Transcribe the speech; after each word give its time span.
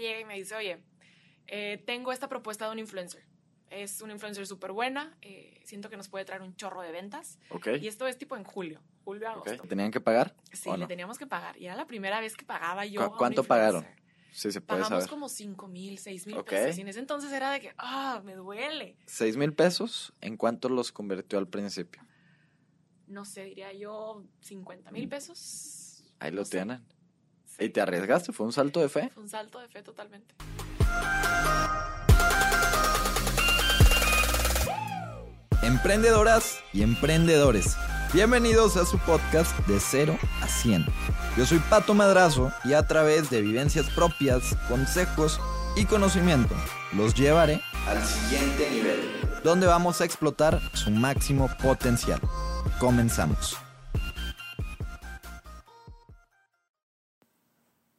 llega 0.00 0.18
y 0.20 0.24
me 0.24 0.34
dice, 0.34 0.54
oye, 0.56 0.82
eh, 1.46 1.82
tengo 1.86 2.12
esta 2.12 2.28
propuesta 2.28 2.66
de 2.66 2.72
un 2.72 2.78
influencer. 2.78 3.22
Es 3.70 4.00
un 4.02 4.10
influencer 4.10 4.46
súper 4.48 4.72
buena, 4.72 5.16
eh, 5.22 5.60
siento 5.64 5.88
que 5.90 5.96
nos 5.96 6.08
puede 6.08 6.24
traer 6.24 6.42
un 6.42 6.56
chorro 6.56 6.82
de 6.82 6.90
ventas. 6.90 7.38
Ok. 7.50 7.68
Y 7.80 7.86
esto 7.86 8.06
es 8.08 8.18
tipo 8.18 8.36
en 8.36 8.42
julio, 8.42 8.80
julio, 9.04 9.28
agosto. 9.28 9.62
ok. 9.62 9.68
¿Tenían 9.68 9.92
que 9.92 10.00
pagar? 10.00 10.34
Sí, 10.52 10.68
¿O 10.68 10.76
le 10.76 10.86
teníamos 10.88 11.18
que 11.18 11.26
pagar. 11.28 11.56
Y 11.56 11.66
era 11.66 11.76
la 11.76 11.86
primera 11.86 12.18
vez 12.20 12.36
que 12.36 12.44
pagaba 12.44 12.84
yo. 12.84 13.00
¿Cu- 13.00 13.04
a 13.06 13.10
un 13.10 13.16
cuánto 13.18 13.44
pagaron? 13.44 13.86
Sí, 14.32 14.50
se 14.52 14.60
puede 14.60 14.80
Pagamos 14.82 15.04
saber. 15.04 15.08
como 15.10 15.28
5 15.28 15.66
mil, 15.68 15.98
6 15.98 16.26
mil 16.26 16.42
pesos. 16.44 16.78
Y 16.78 16.80
en 16.82 16.88
ese 16.88 16.98
entonces 17.00 17.32
era 17.32 17.50
de 17.52 17.60
que, 17.60 17.72
ah, 17.78 18.20
me 18.24 18.34
duele. 18.34 18.96
¿Seis 19.06 19.36
mil 19.36 19.52
pesos? 19.52 20.12
¿En 20.20 20.36
cuánto 20.36 20.68
los 20.68 20.92
convirtió 20.92 21.38
al 21.38 21.48
principio? 21.48 22.00
No 23.08 23.24
sé, 23.24 23.44
diría 23.44 23.72
yo 23.72 24.24
50 24.40 24.92
mil 24.92 25.08
pesos. 25.08 26.04
Ahí 26.20 26.30
No 26.30 26.36
lo 26.38 26.44
sé. 26.44 26.52
tienen. 26.52 26.84
¿Y 27.60 27.68
te 27.68 27.82
arriesgaste? 27.82 28.32
¿Fue 28.32 28.46
un 28.46 28.52
salto 28.52 28.80
de 28.80 28.88
fe? 28.88 29.10
Fue 29.12 29.22
un 29.22 29.28
salto 29.28 29.60
de 29.60 29.68
fe 29.68 29.82
totalmente. 29.82 30.34
Emprendedoras 35.62 36.60
y 36.72 36.82
emprendedores, 36.82 37.76
bienvenidos 38.14 38.78
a 38.78 38.86
su 38.86 38.98
podcast 39.00 39.56
de 39.66 39.78
0 39.78 40.18
a 40.40 40.48
100. 40.48 40.86
Yo 41.36 41.44
soy 41.44 41.58
Pato 41.58 41.92
Madrazo 41.92 42.50
y 42.64 42.72
a 42.72 42.86
través 42.86 43.28
de 43.28 43.42
vivencias 43.42 43.88
propias, 43.90 44.56
consejos 44.68 45.38
y 45.76 45.84
conocimiento 45.84 46.54
los 46.92 47.14
llevaré 47.14 47.60
al 47.86 48.02
siguiente 48.02 48.70
nivel, 48.70 49.00
donde 49.44 49.66
vamos 49.66 50.00
a 50.00 50.06
explotar 50.06 50.60
su 50.72 50.90
máximo 50.90 51.48
potencial. 51.62 52.20
Comenzamos. 52.78 53.56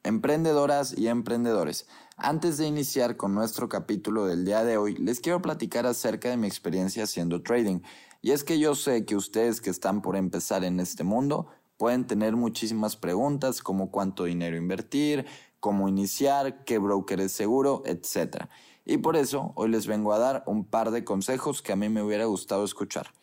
Emprendedoras 0.04 0.98
y 0.98 1.10
emprendedores, 1.10 1.86
antes 2.18 2.58
de 2.58 2.66
iniciar 2.66 3.18
con 3.18 3.36
nuestro 3.36 3.70
capítulo 3.70 4.26
del 4.26 4.46
día 4.46 4.64
de 4.64 4.76
hoy, 4.76 4.96
les 4.96 5.20
quiero 5.20 5.44
platicar 5.44 5.86
acerca 5.86 6.28
de 6.28 6.38
mi 6.38 6.48
experiencia 6.48 7.04
haciendo 7.04 7.44
trading. 7.44 7.82
Y 8.20 8.32
es 8.32 8.44
que 8.44 8.58
yo 8.58 8.74
sé 8.74 9.06
que 9.06 9.16
ustedes 9.16 9.62
que 9.62 9.70
están 9.70 10.02
por 10.02 10.16
empezar 10.16 10.64
en 10.64 10.80
este 10.80 11.04
mundo 11.04 11.50
pueden 11.78 12.08
tener 12.08 12.36
muchísimas 12.36 12.96
preguntas 12.96 13.62
como 13.62 13.92
cuánto 13.92 14.24
dinero 14.24 14.58
invertir, 14.58 15.28
cómo 15.60 15.88
iniciar, 15.88 16.64
qué 16.64 16.80
broker 16.80 17.20
es 17.20 17.32
seguro, 17.32 17.84
etc. 17.86 18.46
Y 18.86 18.98
por 18.98 19.16
eso 19.16 19.52
hoy 19.54 19.70
les 19.70 19.86
vengo 19.86 20.14
a 20.14 20.20
dar 20.20 20.44
un 20.48 20.66
par 20.66 20.90
de 20.90 21.04
consejos 21.04 21.62
que 21.62 21.74
a 21.74 21.76
mí 21.76 21.90
me 21.90 22.02
hubiera 22.02 22.26
gustado 22.26 22.66
escuchar. 22.66 23.14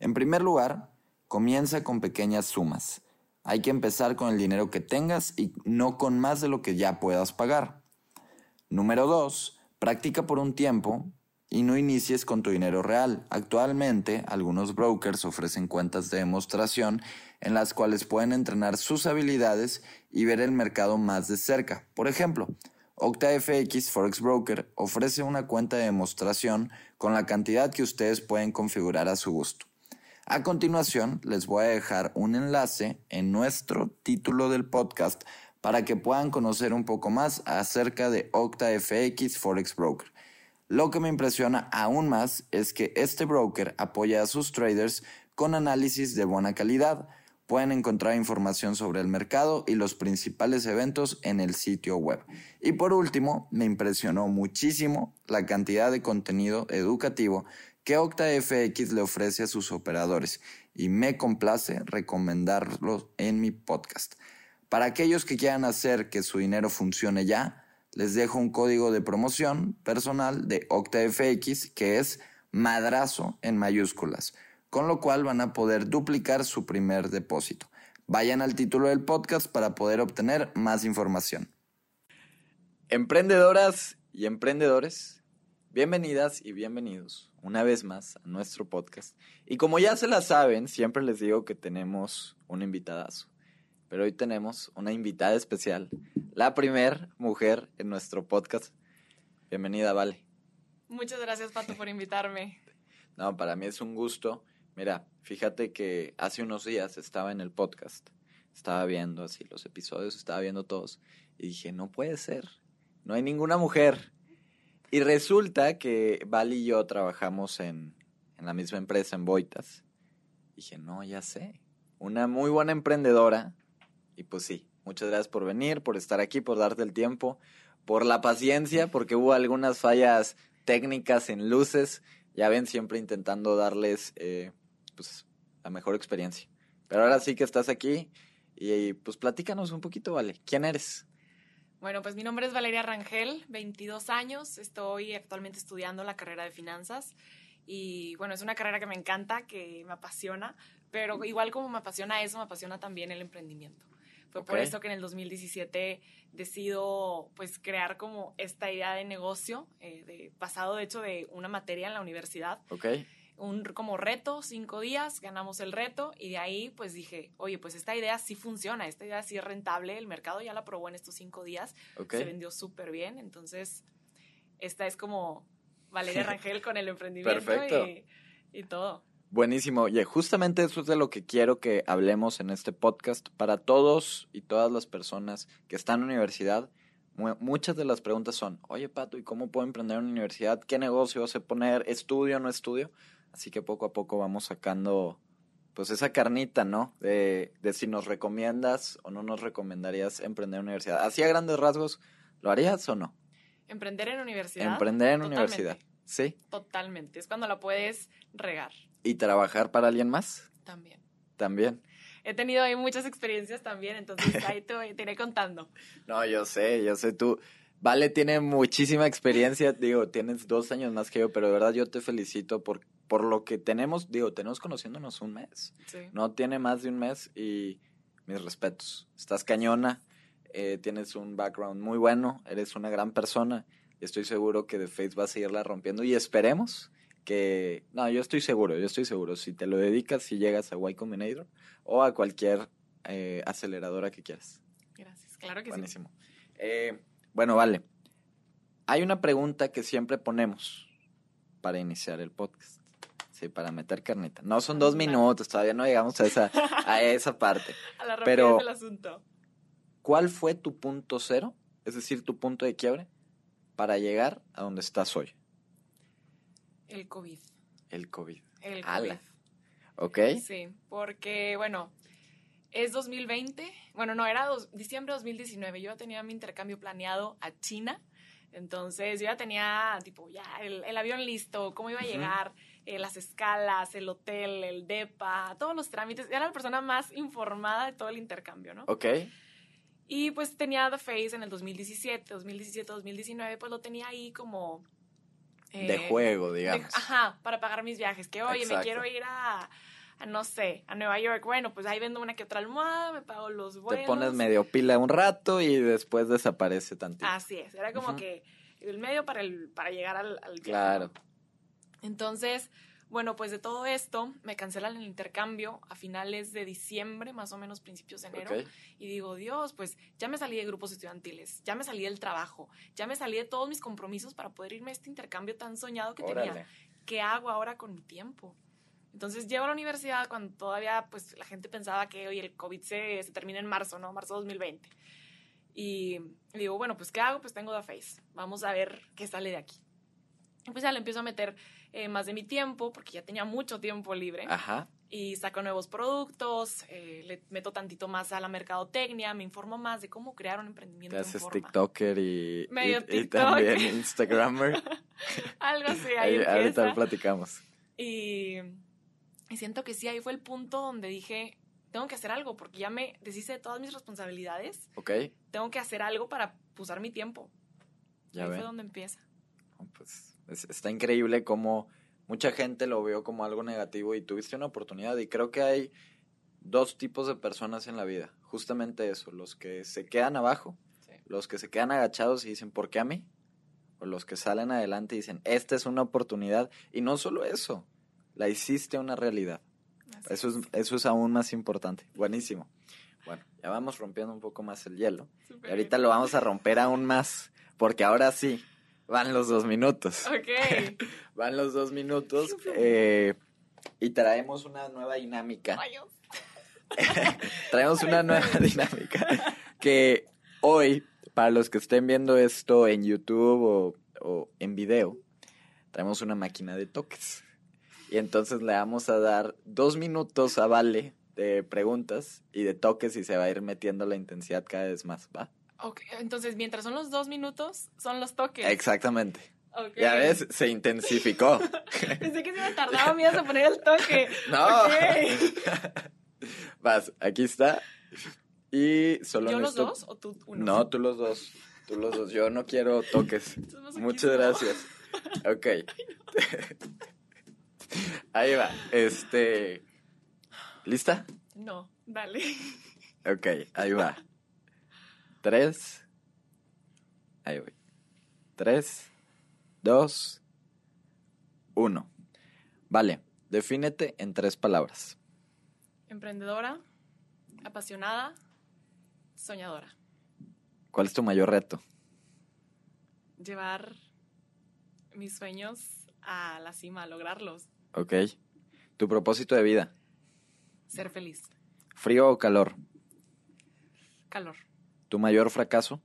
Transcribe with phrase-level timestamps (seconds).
[0.00, 0.92] En primer lugar,
[1.28, 3.00] comienza con pequeñas sumas.
[3.48, 6.74] Hay que empezar con el dinero que tengas y no con más de lo que
[6.74, 7.80] ya puedas pagar.
[8.70, 9.60] Número 2.
[9.78, 11.06] Practica por un tiempo
[11.48, 13.24] y no inicies con tu dinero real.
[13.30, 17.00] Actualmente, algunos brokers ofrecen cuentas de demostración
[17.40, 21.86] en las cuales pueden entrenar sus habilidades y ver el mercado más de cerca.
[21.94, 22.48] Por ejemplo,
[22.96, 29.06] OctaFX Forex Broker ofrece una cuenta de demostración con la cantidad que ustedes pueden configurar
[29.06, 29.65] a su gusto.
[30.28, 35.22] A continuación, les voy a dejar un enlace en nuestro título del podcast
[35.60, 40.12] para que puedan conocer un poco más acerca de OctaFX Forex Broker.
[40.66, 45.04] Lo que me impresiona aún más es que este broker apoya a sus traders
[45.36, 47.08] con análisis de buena calidad.
[47.46, 52.18] Pueden encontrar información sobre el mercado y los principales eventos en el sitio web.
[52.60, 57.44] Y por último, me impresionó muchísimo la cantidad de contenido educativo
[57.86, 60.40] que OctaFX le ofrece a sus operadores
[60.74, 64.16] y me complace recomendarlos en mi podcast.
[64.68, 69.02] Para aquellos que quieran hacer que su dinero funcione ya, les dejo un código de
[69.02, 72.18] promoción personal de OctaFX que es
[72.50, 74.34] madrazo en mayúsculas,
[74.68, 77.70] con lo cual van a poder duplicar su primer depósito.
[78.08, 81.54] Vayan al título del podcast para poder obtener más información.
[82.88, 85.15] Emprendedoras y emprendedores,
[85.76, 89.14] bienvenidas y bienvenidos una vez más a nuestro podcast.
[89.44, 93.28] Y como ya se la saben, siempre les digo que tenemos un invitadazo.
[93.90, 95.90] Pero hoy tenemos una invitada especial,
[96.32, 98.72] la primer mujer en nuestro podcast.
[99.50, 100.24] Bienvenida, Vale.
[100.88, 102.58] Muchas gracias, Pato, por invitarme.
[103.18, 104.44] No, para mí es un gusto.
[104.76, 108.08] Mira, fíjate que hace unos días estaba en el podcast,
[108.54, 111.00] estaba viendo así los episodios, estaba viendo todos
[111.36, 112.48] y dije, no puede ser,
[113.04, 114.15] no hay ninguna mujer.
[114.90, 117.94] Y resulta que Vale y yo trabajamos en,
[118.38, 119.84] en la misma empresa, en Boitas.
[120.54, 121.60] Dije, no, ya sé,
[121.98, 123.54] una muy buena emprendedora.
[124.16, 127.38] Y pues sí, muchas gracias por venir, por estar aquí, por darte el tiempo,
[127.84, 132.02] por la paciencia, porque hubo algunas fallas técnicas en luces.
[132.34, 134.52] Ya ven, siempre intentando darles eh,
[134.94, 135.26] pues,
[135.64, 136.48] la mejor experiencia.
[136.88, 138.10] Pero ahora sí que estás aquí
[138.54, 140.40] y pues platícanos un poquito, ¿vale?
[140.44, 141.06] ¿Quién eres?
[141.86, 146.50] Bueno, pues mi nombre es Valeria Rangel, 22 años, estoy actualmente estudiando la carrera de
[146.50, 147.14] finanzas
[147.64, 150.56] y bueno, es una carrera que me encanta, que me apasiona,
[150.90, 153.86] pero igual como me apasiona eso, me apasiona también el emprendimiento.
[154.30, 154.64] Fue por Ok.
[154.64, 156.00] eso que en el 2017
[156.32, 161.46] decido pues crear como esta idea de negocio, eh, de, basado de hecho de una
[161.46, 162.84] materia en la universidad, ¿Ok?
[163.38, 167.74] Un como reto, cinco días, ganamos el reto y de ahí pues dije, oye, pues
[167.74, 170.94] esta idea sí funciona, esta idea sí es rentable, el mercado ya la probó en
[170.94, 172.12] estos cinco días, ¿Ok?
[172.12, 173.84] se vendió súper bien, entonces
[174.58, 175.44] esta es como
[175.90, 177.40] Valeria Rangel con el emprendimiento.
[177.86, 178.04] Y,
[178.52, 179.02] y todo.
[179.30, 179.82] Buenísimo.
[179.82, 183.28] Oye, justamente eso es de lo que quiero que hablemos en este podcast.
[183.36, 186.70] Para todos y todas las personas que están en la universidad,
[187.16, 190.60] mu- muchas de las preguntas son, oye, Pato, ¿y cómo puedo emprender en universidad?
[190.60, 191.82] ¿Qué negocio vas a poner?
[191.88, 192.90] ¿Estudio o no estudio?
[193.36, 195.20] Así que poco a poco vamos sacando,
[195.74, 196.96] pues, esa carnita, ¿no?
[197.00, 201.04] De, de si nos recomiendas o no nos recomendarías emprender en universidad.
[201.04, 202.00] Así a grandes rasgos,
[202.40, 203.14] ¿lo harías o no?
[203.68, 204.72] Emprender en universidad.
[204.72, 205.78] Emprender en totalmente, universidad.
[206.06, 206.38] Sí.
[206.48, 208.72] Totalmente, es cuando la puedes regar
[209.02, 210.50] ¿Y trabajar para alguien más?
[210.64, 211.02] también.
[211.36, 211.82] También.
[212.24, 215.68] He tenido ahí muchas experiencias también, entonces ahí te, te iré contando.
[216.06, 217.38] No, yo sé, yo sé, tú,
[217.80, 221.86] Vale tiene muchísima experiencia, digo, tienes dos años más que yo, pero de verdad yo
[221.86, 225.74] te felicito por, por lo que tenemos, digo, tenemos conociéndonos un mes.
[225.86, 225.98] Sí.
[226.12, 227.78] No tiene más de un mes y
[228.26, 229.08] mis respetos.
[229.16, 230.00] Estás cañona,
[230.52, 233.66] eh, tienes un background muy bueno, eres una gran persona
[234.00, 236.90] y estoy seguro que The Face va a seguirla rompiendo y esperemos
[237.24, 237.84] que...
[237.92, 239.36] No, yo estoy seguro, yo estoy seguro.
[239.36, 241.46] Si te lo dedicas, si llegas a Y Combinator
[241.84, 242.68] o a cualquier
[243.04, 244.60] eh, aceleradora que quieras.
[244.94, 246.10] Gracias, claro que Buenísimo.
[246.58, 246.98] Eh,
[247.36, 247.82] bueno, vale.
[248.86, 250.88] Hay una pregunta que siempre ponemos
[251.60, 252.80] para iniciar el podcast.
[253.30, 254.40] Sí, para meter carnita.
[254.42, 256.50] No son dos minutos, todavía no llegamos a esa,
[256.86, 257.74] a esa parte.
[257.98, 259.22] A la pero- del asunto.
[260.00, 261.52] ¿Cuál fue tu punto cero?
[261.84, 263.06] Es decir, tu punto de quiebre
[263.74, 265.34] para llegar a donde estás hoy.
[266.88, 267.38] El COVID.
[267.90, 268.42] El COVID.
[268.62, 268.84] El COVID.
[268.86, 269.20] Ala.
[269.96, 270.18] ¿Ok?
[270.42, 271.90] Sí, porque, bueno,
[272.84, 273.72] es 2020.
[273.94, 275.80] Bueno, no, era dos- diciembre de 2019.
[275.80, 278.00] Yo ya tenía mi intercambio planeado a China.
[278.52, 282.52] Entonces, yo ya tenía, tipo, ya el, el avión listo, cómo iba a llegar,
[282.86, 286.26] eh, las escalas, el hotel, el DEPA, todos los trámites.
[286.30, 288.84] Era la persona más informada de todo el intercambio, ¿no?
[288.86, 289.04] ¿Ok?
[290.08, 294.84] Y pues tenía The Face en el 2017, 2017, 2019, pues lo tenía ahí como...
[295.72, 296.94] de eh, juego, de- digamos.
[296.94, 298.28] ajá, para pagar mis viajes.
[298.28, 298.78] Que, oye, Exacto.
[298.78, 299.68] me quiero ir a,
[300.18, 301.44] a, no sé, a Nueva York.
[301.44, 304.04] Bueno, pues ahí vendo una que otra almohada, me pago los vuelos.
[304.04, 307.26] Te pones medio pila un rato y después desaparece tantito.
[307.26, 308.42] Así es, era como que
[308.80, 311.10] el medio para, el, para llegar al, Claro.
[312.02, 312.70] Entonces,
[313.08, 317.58] bueno, pues de todo esto, me cancelan el intercambio a finales de diciembre, más o
[317.58, 318.50] menos principios de enero.
[318.98, 322.68] Y digo, Dios, pues ya me salí de grupos estudiantiles, ya me salí del trabajo,
[322.94, 326.14] ya me salí de todos mis compromisos para poder irme a este intercambio tan soñado
[326.14, 326.66] que tenía.
[327.04, 328.56] ¿Qué hago ahora con mi tiempo?
[329.16, 332.82] Entonces llego a la universidad cuando todavía pues la gente pensaba que oye, el COVID
[332.82, 334.12] se, se termina en marzo, ¿no?
[334.12, 334.90] Marzo 2020.
[335.74, 336.18] Y
[336.52, 337.40] digo, bueno, pues ¿qué hago?
[337.40, 338.20] Pues tengo The Face.
[338.34, 339.78] Vamos a ver qué sale de aquí.
[340.66, 341.56] Y pues ya le empiezo a meter
[341.94, 344.86] eh, más de mi tiempo, porque ya tenía mucho tiempo libre Ajá.
[345.08, 350.02] y saco nuevos productos, eh, le meto tantito más a la mercadotecnia, me informo más
[350.02, 351.14] de cómo crear un emprendimiento.
[351.16, 351.54] Te en haces forma.
[351.54, 353.40] TikToker y, Medio y- y TikTok.
[353.40, 354.82] también Instagrammer.
[355.58, 357.62] Algo así, ahí Ahí, ahorita lo platicamos.
[357.96, 358.58] Y,
[359.48, 361.56] y siento que sí, ahí fue el punto donde dije,
[361.90, 365.10] tengo que hacer algo, porque ya me deshice de todas mis responsabilidades, ¿Ok?
[365.50, 367.50] tengo que hacer algo para usar mi tiempo.
[368.32, 368.58] Ya ahí ven.
[368.58, 369.20] fue donde empieza.
[369.94, 371.88] Pues es- está increíble cómo
[372.26, 375.16] mucha gente lo vio como algo negativo y tuviste una oportunidad.
[375.18, 375.92] Y creo que hay
[376.60, 378.34] dos tipos de personas en la vida.
[378.42, 381.12] Justamente eso, los que se quedan abajo, Sí.
[381.26, 383.24] los que se quedan agachados y dicen, ¿por qué a mí?
[384.00, 386.70] O los que salen adelante y dicen, esta es una oportunidad.
[386.92, 387.86] Y no solo eso,
[388.36, 389.60] la hiciste una realidad.
[390.18, 392.06] Así Eso es, eso es aún más importante.
[392.14, 392.68] Buenísimo.
[393.24, 395.28] Bueno, ya vamos rompiendo un poco más el hielo.
[395.48, 398.64] Súper Y ahorita lo vamos a romper aún más, porque ahora sí,
[399.08, 400.26] van los dos minutos.
[400.26, 401.02] Ok.
[401.34, 403.34] Van los dos minutos eh,
[404.00, 405.78] y traemos una nueva dinámica.
[407.70, 410.28] Traemos una nueva dinámica que
[410.62, 411.04] hoy,
[411.34, 415.18] para los que estén viendo esto en YouTube o, o en video,
[415.90, 417.44] traemos una máquina de toques.
[418.10, 423.16] Y entonces le vamos a dar dos minutos a Vale de preguntas y de toques
[423.16, 425.50] y se va a ir metiendo la intensidad cada vez más, ¿va?
[425.82, 428.66] Ok, entonces mientras son los dos minutos, son los toques.
[428.66, 429.40] Exactamente.
[429.72, 429.94] Ok.
[429.96, 431.58] Ya ves, se intensificó.
[432.18, 434.28] Pensé que se me tardaba me ibas a poner el toque.
[434.50, 434.66] No.
[436.80, 437.82] Vas, aquí está.
[438.70, 440.64] Y solo ¿Yo los dos o tú uno?
[440.64, 441.52] No, tú los dos.
[441.86, 442.32] Tú los dos.
[442.32, 443.56] Yo no quiero toques.
[443.96, 444.86] Muchas gracias.
[445.44, 445.66] Ok.
[448.32, 448.70] Ahí va.
[448.92, 449.84] Este.
[450.84, 451.26] ¿Lista?
[451.54, 452.42] No, dale.
[453.24, 454.16] Ok, ahí va.
[455.40, 456.04] Tres.
[457.44, 457.72] Ahí voy.
[458.56, 459.12] Tres,
[459.82, 460.42] dos,
[461.74, 462.10] uno.
[462.88, 465.18] Vale, defínete en tres palabras.
[466.08, 466.80] Emprendedora,
[467.64, 468.34] apasionada,
[469.34, 469.94] soñadora.
[470.90, 471.82] ¿Cuál es tu mayor reto?
[473.36, 473.94] Llevar
[475.14, 477.68] mis sueños a la cima, a lograrlos.
[477.96, 478.12] Ok.
[478.98, 479.94] Tu propósito de vida.
[480.86, 481.42] Ser feliz.
[481.94, 482.76] ¿Frío o calor?
[484.28, 484.56] Calor.
[485.08, 486.02] ¿Tu mayor fracaso?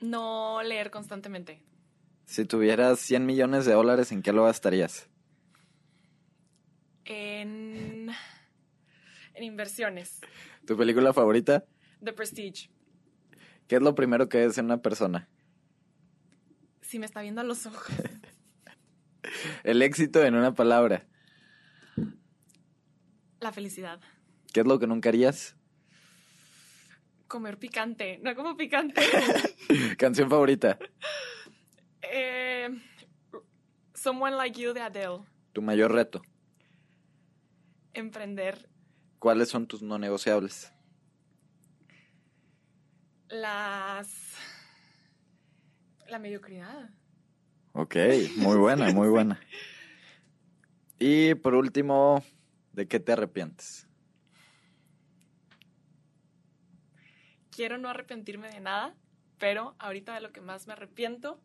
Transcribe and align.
No 0.00 0.62
leer 0.62 0.92
constantemente. 0.92 1.60
Si 2.24 2.44
tuvieras 2.44 3.00
100 3.00 3.26
millones 3.26 3.66
de 3.66 3.72
dólares, 3.72 4.12
¿en 4.12 4.22
qué 4.22 4.32
lo 4.32 4.44
gastarías? 4.44 5.08
En, 7.04 8.10
en 9.34 9.42
inversiones. 9.42 10.20
¿Tu 10.66 10.76
película 10.76 11.12
favorita? 11.12 11.64
The 12.04 12.12
Prestige. 12.12 12.70
¿Qué 13.66 13.76
es 13.76 13.82
lo 13.82 13.96
primero 13.96 14.28
que 14.28 14.38
ves 14.38 14.58
en 14.58 14.66
una 14.66 14.82
persona? 14.82 15.28
Si 16.80 17.00
me 17.00 17.06
está 17.06 17.22
viendo 17.22 17.40
a 17.40 17.44
los 17.44 17.66
ojos. 17.66 17.86
El 19.64 19.82
éxito 19.82 20.22
en 20.24 20.34
una 20.34 20.54
palabra. 20.54 21.06
La 23.40 23.52
felicidad. 23.52 24.00
¿Qué 24.52 24.60
es 24.60 24.66
lo 24.66 24.78
que 24.78 24.86
nunca 24.86 25.08
harías? 25.08 25.56
Comer 27.28 27.58
picante, 27.58 28.18
no 28.22 28.34
como 28.34 28.56
picante. 28.56 29.02
Canción 29.98 30.30
favorita. 30.30 30.78
Eh, 32.02 32.68
Someone 33.94 34.36
Like 34.36 34.60
You 34.60 34.72
de 34.72 34.80
Adele. 34.80 35.24
Tu 35.52 35.60
mayor 35.60 35.92
reto. 35.92 36.22
Emprender 37.92 38.68
¿Cuáles 39.18 39.48
son 39.48 39.66
tus 39.66 39.82
no 39.82 39.98
negociables? 39.98 40.72
las... 43.28 44.34
La 46.08 46.20
mediocridad. 46.20 46.90
Ok, 47.78 47.94
muy 48.36 48.56
buena, 48.56 48.90
muy 48.94 49.08
buena. 49.08 49.38
Y 50.98 51.34
por 51.34 51.54
último, 51.54 52.24
¿de 52.72 52.88
qué 52.88 53.00
te 53.00 53.12
arrepientes? 53.12 53.86
Quiero 57.50 57.76
no 57.76 57.90
arrepentirme 57.90 58.48
de 58.48 58.60
nada, 58.60 58.94
pero 59.36 59.76
ahorita 59.78 60.14
de 60.14 60.22
lo 60.22 60.32
que 60.32 60.40
más 60.40 60.66
me 60.66 60.72
arrepiento 60.72 61.38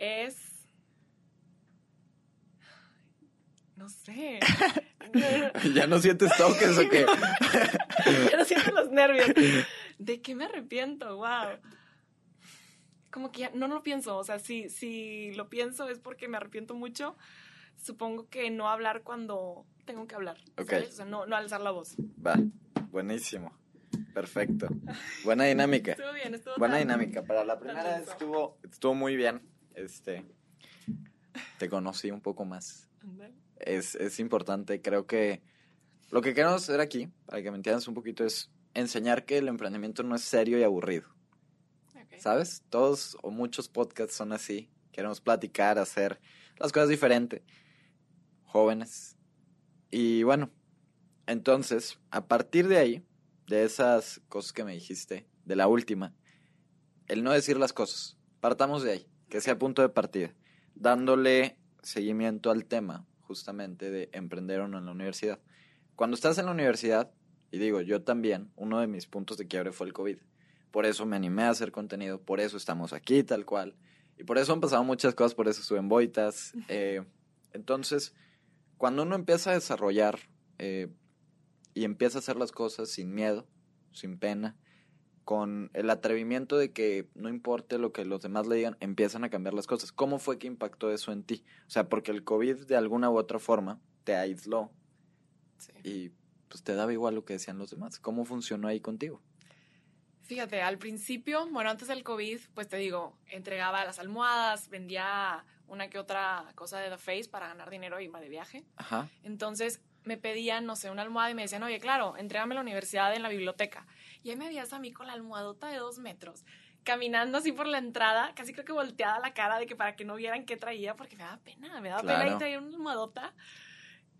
es... 0.00 0.36
No 3.76 3.88
sé. 3.88 4.40
¿Ya 5.74 5.86
no 5.86 6.00
sientes 6.00 6.36
toques 6.36 6.78
o 6.78 6.88
qué? 6.88 7.06
ya 8.30 8.36
no 8.36 8.44
siento 8.44 8.72
los 8.72 8.90
nervios. 8.90 9.28
¿De 9.98 10.20
qué 10.20 10.34
me 10.34 10.46
arrepiento? 10.46 11.16
Wow. 11.16 11.60
Como 13.14 13.30
que 13.30 13.42
ya 13.42 13.50
no 13.54 13.68
lo 13.68 13.84
pienso. 13.84 14.16
O 14.18 14.24
sea, 14.24 14.40
si, 14.40 14.68
si 14.68 15.32
lo 15.34 15.48
pienso 15.48 15.88
es 15.88 16.00
porque 16.00 16.26
me 16.26 16.36
arrepiento 16.36 16.74
mucho. 16.74 17.16
Supongo 17.80 18.28
que 18.28 18.50
no 18.50 18.68
hablar 18.68 19.02
cuando 19.04 19.64
tengo 19.84 20.08
que 20.08 20.16
hablar. 20.16 20.36
O 20.58 20.64
sea, 20.64 21.04
no, 21.04 21.24
no 21.24 21.36
alzar 21.36 21.60
la 21.60 21.70
voz. 21.70 21.94
Va, 22.26 22.34
buenísimo. 22.90 23.56
Perfecto. 24.12 24.66
Buena 25.22 25.44
dinámica. 25.44 25.92
Estuvo 25.92 26.12
bien, 26.12 26.34
estuvo 26.34 26.54
Buena 26.56 26.74
tan- 26.74 26.88
dinámica. 26.88 27.22
Para 27.24 27.44
la 27.44 27.60
primera 27.60 27.98
estuvo, 27.98 28.58
estuvo 28.64 28.94
muy 28.94 29.14
bien. 29.14 29.42
Este, 29.76 30.24
te 31.58 31.68
conocí 31.68 32.10
un 32.10 32.20
poco 32.20 32.44
más. 32.44 32.88
Es, 33.60 33.94
es 33.94 34.18
importante, 34.18 34.82
creo 34.82 35.06
que 35.06 35.40
lo 36.10 36.20
que 36.20 36.34
queremos 36.34 36.62
hacer 36.64 36.80
aquí, 36.80 37.08
para 37.26 37.42
que 37.42 37.50
me 37.52 37.58
entiendas 37.58 37.86
un 37.86 37.94
poquito, 37.94 38.24
es 38.24 38.50
enseñar 38.74 39.24
que 39.24 39.38
el 39.38 39.46
emprendimiento 39.46 40.02
no 40.02 40.16
es 40.16 40.22
serio 40.22 40.58
y 40.58 40.64
aburrido. 40.64 41.13
¿Sabes? 42.18 42.62
Todos 42.70 43.16
o 43.22 43.30
muchos 43.30 43.68
podcasts 43.68 44.14
son 44.14 44.32
así. 44.32 44.70
Queremos 44.92 45.20
platicar, 45.20 45.78
hacer 45.78 46.20
las 46.58 46.72
cosas 46.72 46.88
diferentes. 46.88 47.42
Jóvenes. 48.44 49.16
Y 49.90 50.22
bueno, 50.22 50.50
entonces, 51.26 51.98
a 52.10 52.26
partir 52.26 52.68
de 52.68 52.78
ahí, 52.78 53.06
de 53.48 53.64
esas 53.64 54.20
cosas 54.28 54.52
que 54.52 54.64
me 54.64 54.72
dijiste, 54.72 55.28
de 55.44 55.56
la 55.56 55.68
última, 55.68 56.14
el 57.08 57.22
no 57.22 57.32
decir 57.32 57.58
las 57.58 57.72
cosas. 57.72 58.18
Partamos 58.40 58.82
de 58.82 58.92
ahí, 58.92 59.06
que 59.28 59.40
sea 59.40 59.58
punto 59.58 59.82
de 59.82 59.88
partida, 59.88 60.34
dándole 60.74 61.58
seguimiento 61.82 62.50
al 62.50 62.64
tema 62.64 63.06
justamente 63.20 63.90
de 63.90 64.10
emprender 64.12 64.60
o 64.60 64.68
no 64.68 64.78
en 64.78 64.86
la 64.86 64.92
universidad. 64.92 65.40
Cuando 65.96 66.14
estás 66.14 66.38
en 66.38 66.46
la 66.46 66.52
universidad, 66.52 67.10
y 67.50 67.58
digo, 67.58 67.80
yo 67.80 68.02
también, 68.02 68.50
uno 68.56 68.80
de 68.80 68.86
mis 68.86 69.06
puntos 69.06 69.38
de 69.38 69.46
quiebre 69.46 69.72
fue 69.72 69.86
el 69.86 69.92
COVID. 69.92 70.18
Por 70.74 70.86
eso 70.86 71.06
me 71.06 71.14
animé 71.14 71.44
a 71.44 71.50
hacer 71.50 71.70
contenido, 71.70 72.20
por 72.20 72.40
eso 72.40 72.56
estamos 72.56 72.92
aquí 72.92 73.22
tal 73.22 73.44
cual. 73.46 73.76
Y 74.18 74.24
por 74.24 74.38
eso 74.38 74.52
han 74.52 74.60
pasado 74.60 74.82
muchas 74.82 75.14
cosas, 75.14 75.36
por 75.36 75.46
eso 75.46 75.62
suben 75.62 75.88
boitas. 75.88 76.52
Eh, 76.68 77.04
entonces, 77.52 78.12
cuando 78.76 79.04
uno 79.04 79.14
empieza 79.14 79.52
a 79.52 79.54
desarrollar 79.54 80.18
eh, 80.58 80.88
y 81.74 81.84
empieza 81.84 82.18
a 82.18 82.22
hacer 82.22 82.34
las 82.34 82.50
cosas 82.50 82.88
sin 82.88 83.14
miedo, 83.14 83.46
sin 83.92 84.18
pena, 84.18 84.56
con 85.22 85.70
el 85.74 85.90
atrevimiento 85.90 86.58
de 86.58 86.72
que 86.72 87.08
no 87.14 87.28
importe 87.28 87.78
lo 87.78 87.92
que 87.92 88.04
los 88.04 88.20
demás 88.22 88.48
le 88.48 88.56
digan, 88.56 88.76
empiezan 88.80 89.22
a 89.22 89.30
cambiar 89.30 89.54
las 89.54 89.68
cosas. 89.68 89.92
¿Cómo 89.92 90.18
fue 90.18 90.38
que 90.40 90.48
impactó 90.48 90.90
eso 90.90 91.12
en 91.12 91.22
ti? 91.22 91.44
O 91.68 91.70
sea, 91.70 91.88
porque 91.88 92.10
el 92.10 92.24
COVID 92.24 92.66
de 92.66 92.74
alguna 92.76 93.10
u 93.10 93.16
otra 93.16 93.38
forma 93.38 93.80
te 94.02 94.16
aisló 94.16 94.72
Sí. 95.58 95.70
y 95.84 96.10
pues 96.48 96.64
te 96.64 96.74
daba 96.74 96.92
igual 96.92 97.14
lo 97.14 97.24
que 97.24 97.34
decían 97.34 97.58
los 97.58 97.70
demás. 97.70 98.00
¿Cómo 98.00 98.24
funcionó 98.24 98.66
ahí 98.66 98.80
contigo? 98.80 99.22
Fíjate, 100.24 100.62
al 100.62 100.78
principio, 100.78 101.46
bueno, 101.50 101.70
antes 101.70 101.88
del 101.88 102.02
COVID, 102.02 102.40
pues 102.54 102.68
te 102.68 102.78
digo, 102.78 103.16
entregaba 103.28 103.84
las 103.84 103.98
almohadas, 103.98 104.70
vendía 104.70 105.44
una 105.68 105.88
que 105.88 105.98
otra 105.98 106.46
cosa 106.54 106.78
de 106.78 106.88
The 106.88 106.98
Face 106.98 107.28
para 107.30 107.48
ganar 107.48 107.68
dinero 107.70 108.00
y 108.00 108.04
irme 108.04 108.20
de 108.20 108.28
viaje. 108.28 108.64
Ajá. 108.76 109.08
Entonces 109.22 109.82
me 110.04 110.16
pedían, 110.16 110.66
no 110.66 110.76
sé, 110.76 110.90
una 110.90 111.02
almohada 111.02 111.30
y 111.30 111.34
me 111.34 111.42
decían, 111.42 111.62
oye, 111.62 111.78
claro, 111.78 112.16
entrégame 112.16 112.54
a 112.54 112.56
la 112.56 112.60
universidad 112.60 113.14
en 113.14 113.22
la 113.22 113.28
biblioteca. 113.28 113.86
Y 114.22 114.30
ahí 114.30 114.36
me 114.36 114.46
veías 114.46 114.72
a 114.72 114.78
mí 114.78 114.92
con 114.92 115.06
la 115.06 115.12
almohadota 115.14 115.68
de 115.68 115.76
dos 115.76 115.98
metros, 115.98 116.44
caminando 116.84 117.38
así 117.38 117.52
por 117.52 117.66
la 117.66 117.78
entrada, 117.78 118.32
casi 118.34 118.52
creo 118.52 118.64
que 118.64 118.72
volteada 118.72 119.18
la 119.18 119.34
cara 119.34 119.58
de 119.58 119.66
que 119.66 119.76
para 119.76 119.96
que 119.96 120.04
no 120.04 120.14
vieran 120.14 120.44
qué 120.44 120.56
traía, 120.56 120.96
porque 120.96 121.16
me 121.16 121.24
daba 121.24 121.38
pena, 121.38 121.80
me 121.80 121.88
daba 121.88 122.02
pena 122.02 122.34
y 122.34 122.38
traía 122.38 122.58
una 122.58 122.68
almohadota. 122.68 123.32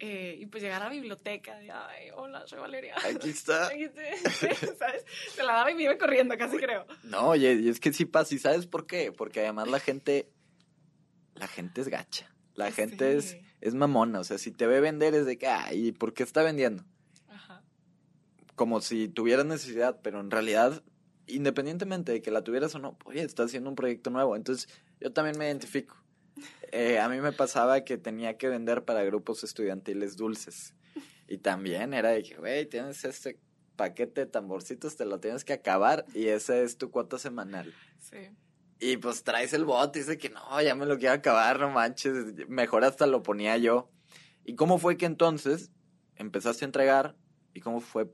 Eh, 0.00 0.36
y 0.40 0.46
pues 0.46 0.62
llegar 0.62 0.82
a 0.82 0.86
la 0.86 0.90
biblioteca, 0.90 1.56
de, 1.58 1.70
ay, 1.70 2.08
hola, 2.14 2.46
soy 2.46 2.58
Valeria. 2.58 2.94
Aquí 3.04 3.30
está. 3.30 3.66
Aquí 3.68 3.88
te- 3.88 4.16
¿Sabes? 4.76 5.04
Se 5.34 5.42
la 5.42 5.52
daba 5.54 5.70
y 5.70 5.74
me 5.74 5.84
iba 5.84 5.96
corriendo, 5.96 6.36
casi 6.36 6.56
creo. 6.56 6.84
No, 7.04 7.28
oye, 7.28 7.52
y 7.54 7.68
es 7.68 7.78
que 7.80 7.92
sí 7.92 8.04
pasa. 8.04 8.34
¿Y 8.34 8.38
sabes 8.38 8.66
por 8.66 8.86
qué? 8.86 9.12
Porque 9.12 9.40
además 9.40 9.68
la 9.68 9.78
gente, 9.80 10.28
la 11.34 11.46
gente 11.46 11.80
es 11.80 11.88
gacha. 11.88 12.30
La 12.54 12.70
gente 12.72 13.16
es, 13.16 13.36
es 13.60 13.74
mamona. 13.74 14.20
O 14.20 14.24
sea, 14.24 14.38
si 14.38 14.50
te 14.50 14.66
ve 14.66 14.80
vender 14.80 15.14
es 15.14 15.26
de 15.26 15.38
que, 15.38 15.46
ay, 15.46 15.92
¿por 15.92 16.12
qué 16.12 16.22
está 16.24 16.42
vendiendo? 16.42 16.84
Ajá. 17.28 17.62
Como 18.56 18.80
si 18.80 19.08
tuvieras 19.08 19.46
necesidad, 19.46 20.00
pero 20.02 20.20
en 20.20 20.30
realidad, 20.30 20.82
independientemente 21.26 22.12
de 22.12 22.20
que 22.22 22.30
la 22.30 22.42
tuvieras 22.44 22.74
o 22.74 22.78
no, 22.78 22.96
oye, 23.04 23.22
estás 23.22 23.46
haciendo 23.46 23.70
un 23.70 23.76
proyecto 23.76 24.10
nuevo. 24.10 24.36
Entonces, 24.36 24.68
yo 25.00 25.12
también 25.12 25.38
me 25.38 25.46
identifico. 25.46 25.96
Eh, 26.76 26.98
a 26.98 27.08
mí 27.08 27.20
me 27.20 27.30
pasaba 27.30 27.84
que 27.84 27.98
tenía 27.98 28.36
que 28.36 28.48
vender 28.48 28.84
para 28.84 29.04
grupos 29.04 29.44
estudiantiles 29.44 30.16
dulces. 30.16 30.74
Y 31.28 31.38
también 31.38 31.94
era 31.94 32.10
de 32.10 32.24
que, 32.24 32.36
güey, 32.36 32.66
tienes 32.66 33.04
este 33.04 33.38
paquete 33.76 34.22
de 34.22 34.26
tamborcitos, 34.26 34.96
te 34.96 35.04
lo 35.04 35.20
tienes 35.20 35.44
que 35.44 35.52
acabar 35.52 36.04
y 36.14 36.26
esa 36.26 36.56
es 36.56 36.76
tu 36.76 36.90
cuota 36.90 37.16
semanal. 37.16 37.72
Sí. 38.00 38.28
Y 38.80 38.96
pues 38.96 39.22
traes 39.22 39.52
el 39.52 39.64
bote 39.64 40.00
y 40.00 40.02
dice 40.02 40.18
que 40.18 40.30
no, 40.30 40.60
ya 40.62 40.74
me 40.74 40.84
lo 40.84 40.98
quiero 40.98 41.14
acabar, 41.14 41.60
no 41.60 41.70
manches, 41.70 42.48
mejor 42.48 42.84
hasta 42.84 43.06
lo 43.06 43.22
ponía 43.22 43.56
yo. 43.56 43.88
¿Y 44.44 44.56
cómo 44.56 44.78
fue 44.78 44.96
que 44.96 45.06
entonces 45.06 45.70
empezaste 46.16 46.64
a 46.64 46.66
entregar 46.66 47.14
y 47.52 47.60
cómo 47.60 47.80
fue 47.80 48.12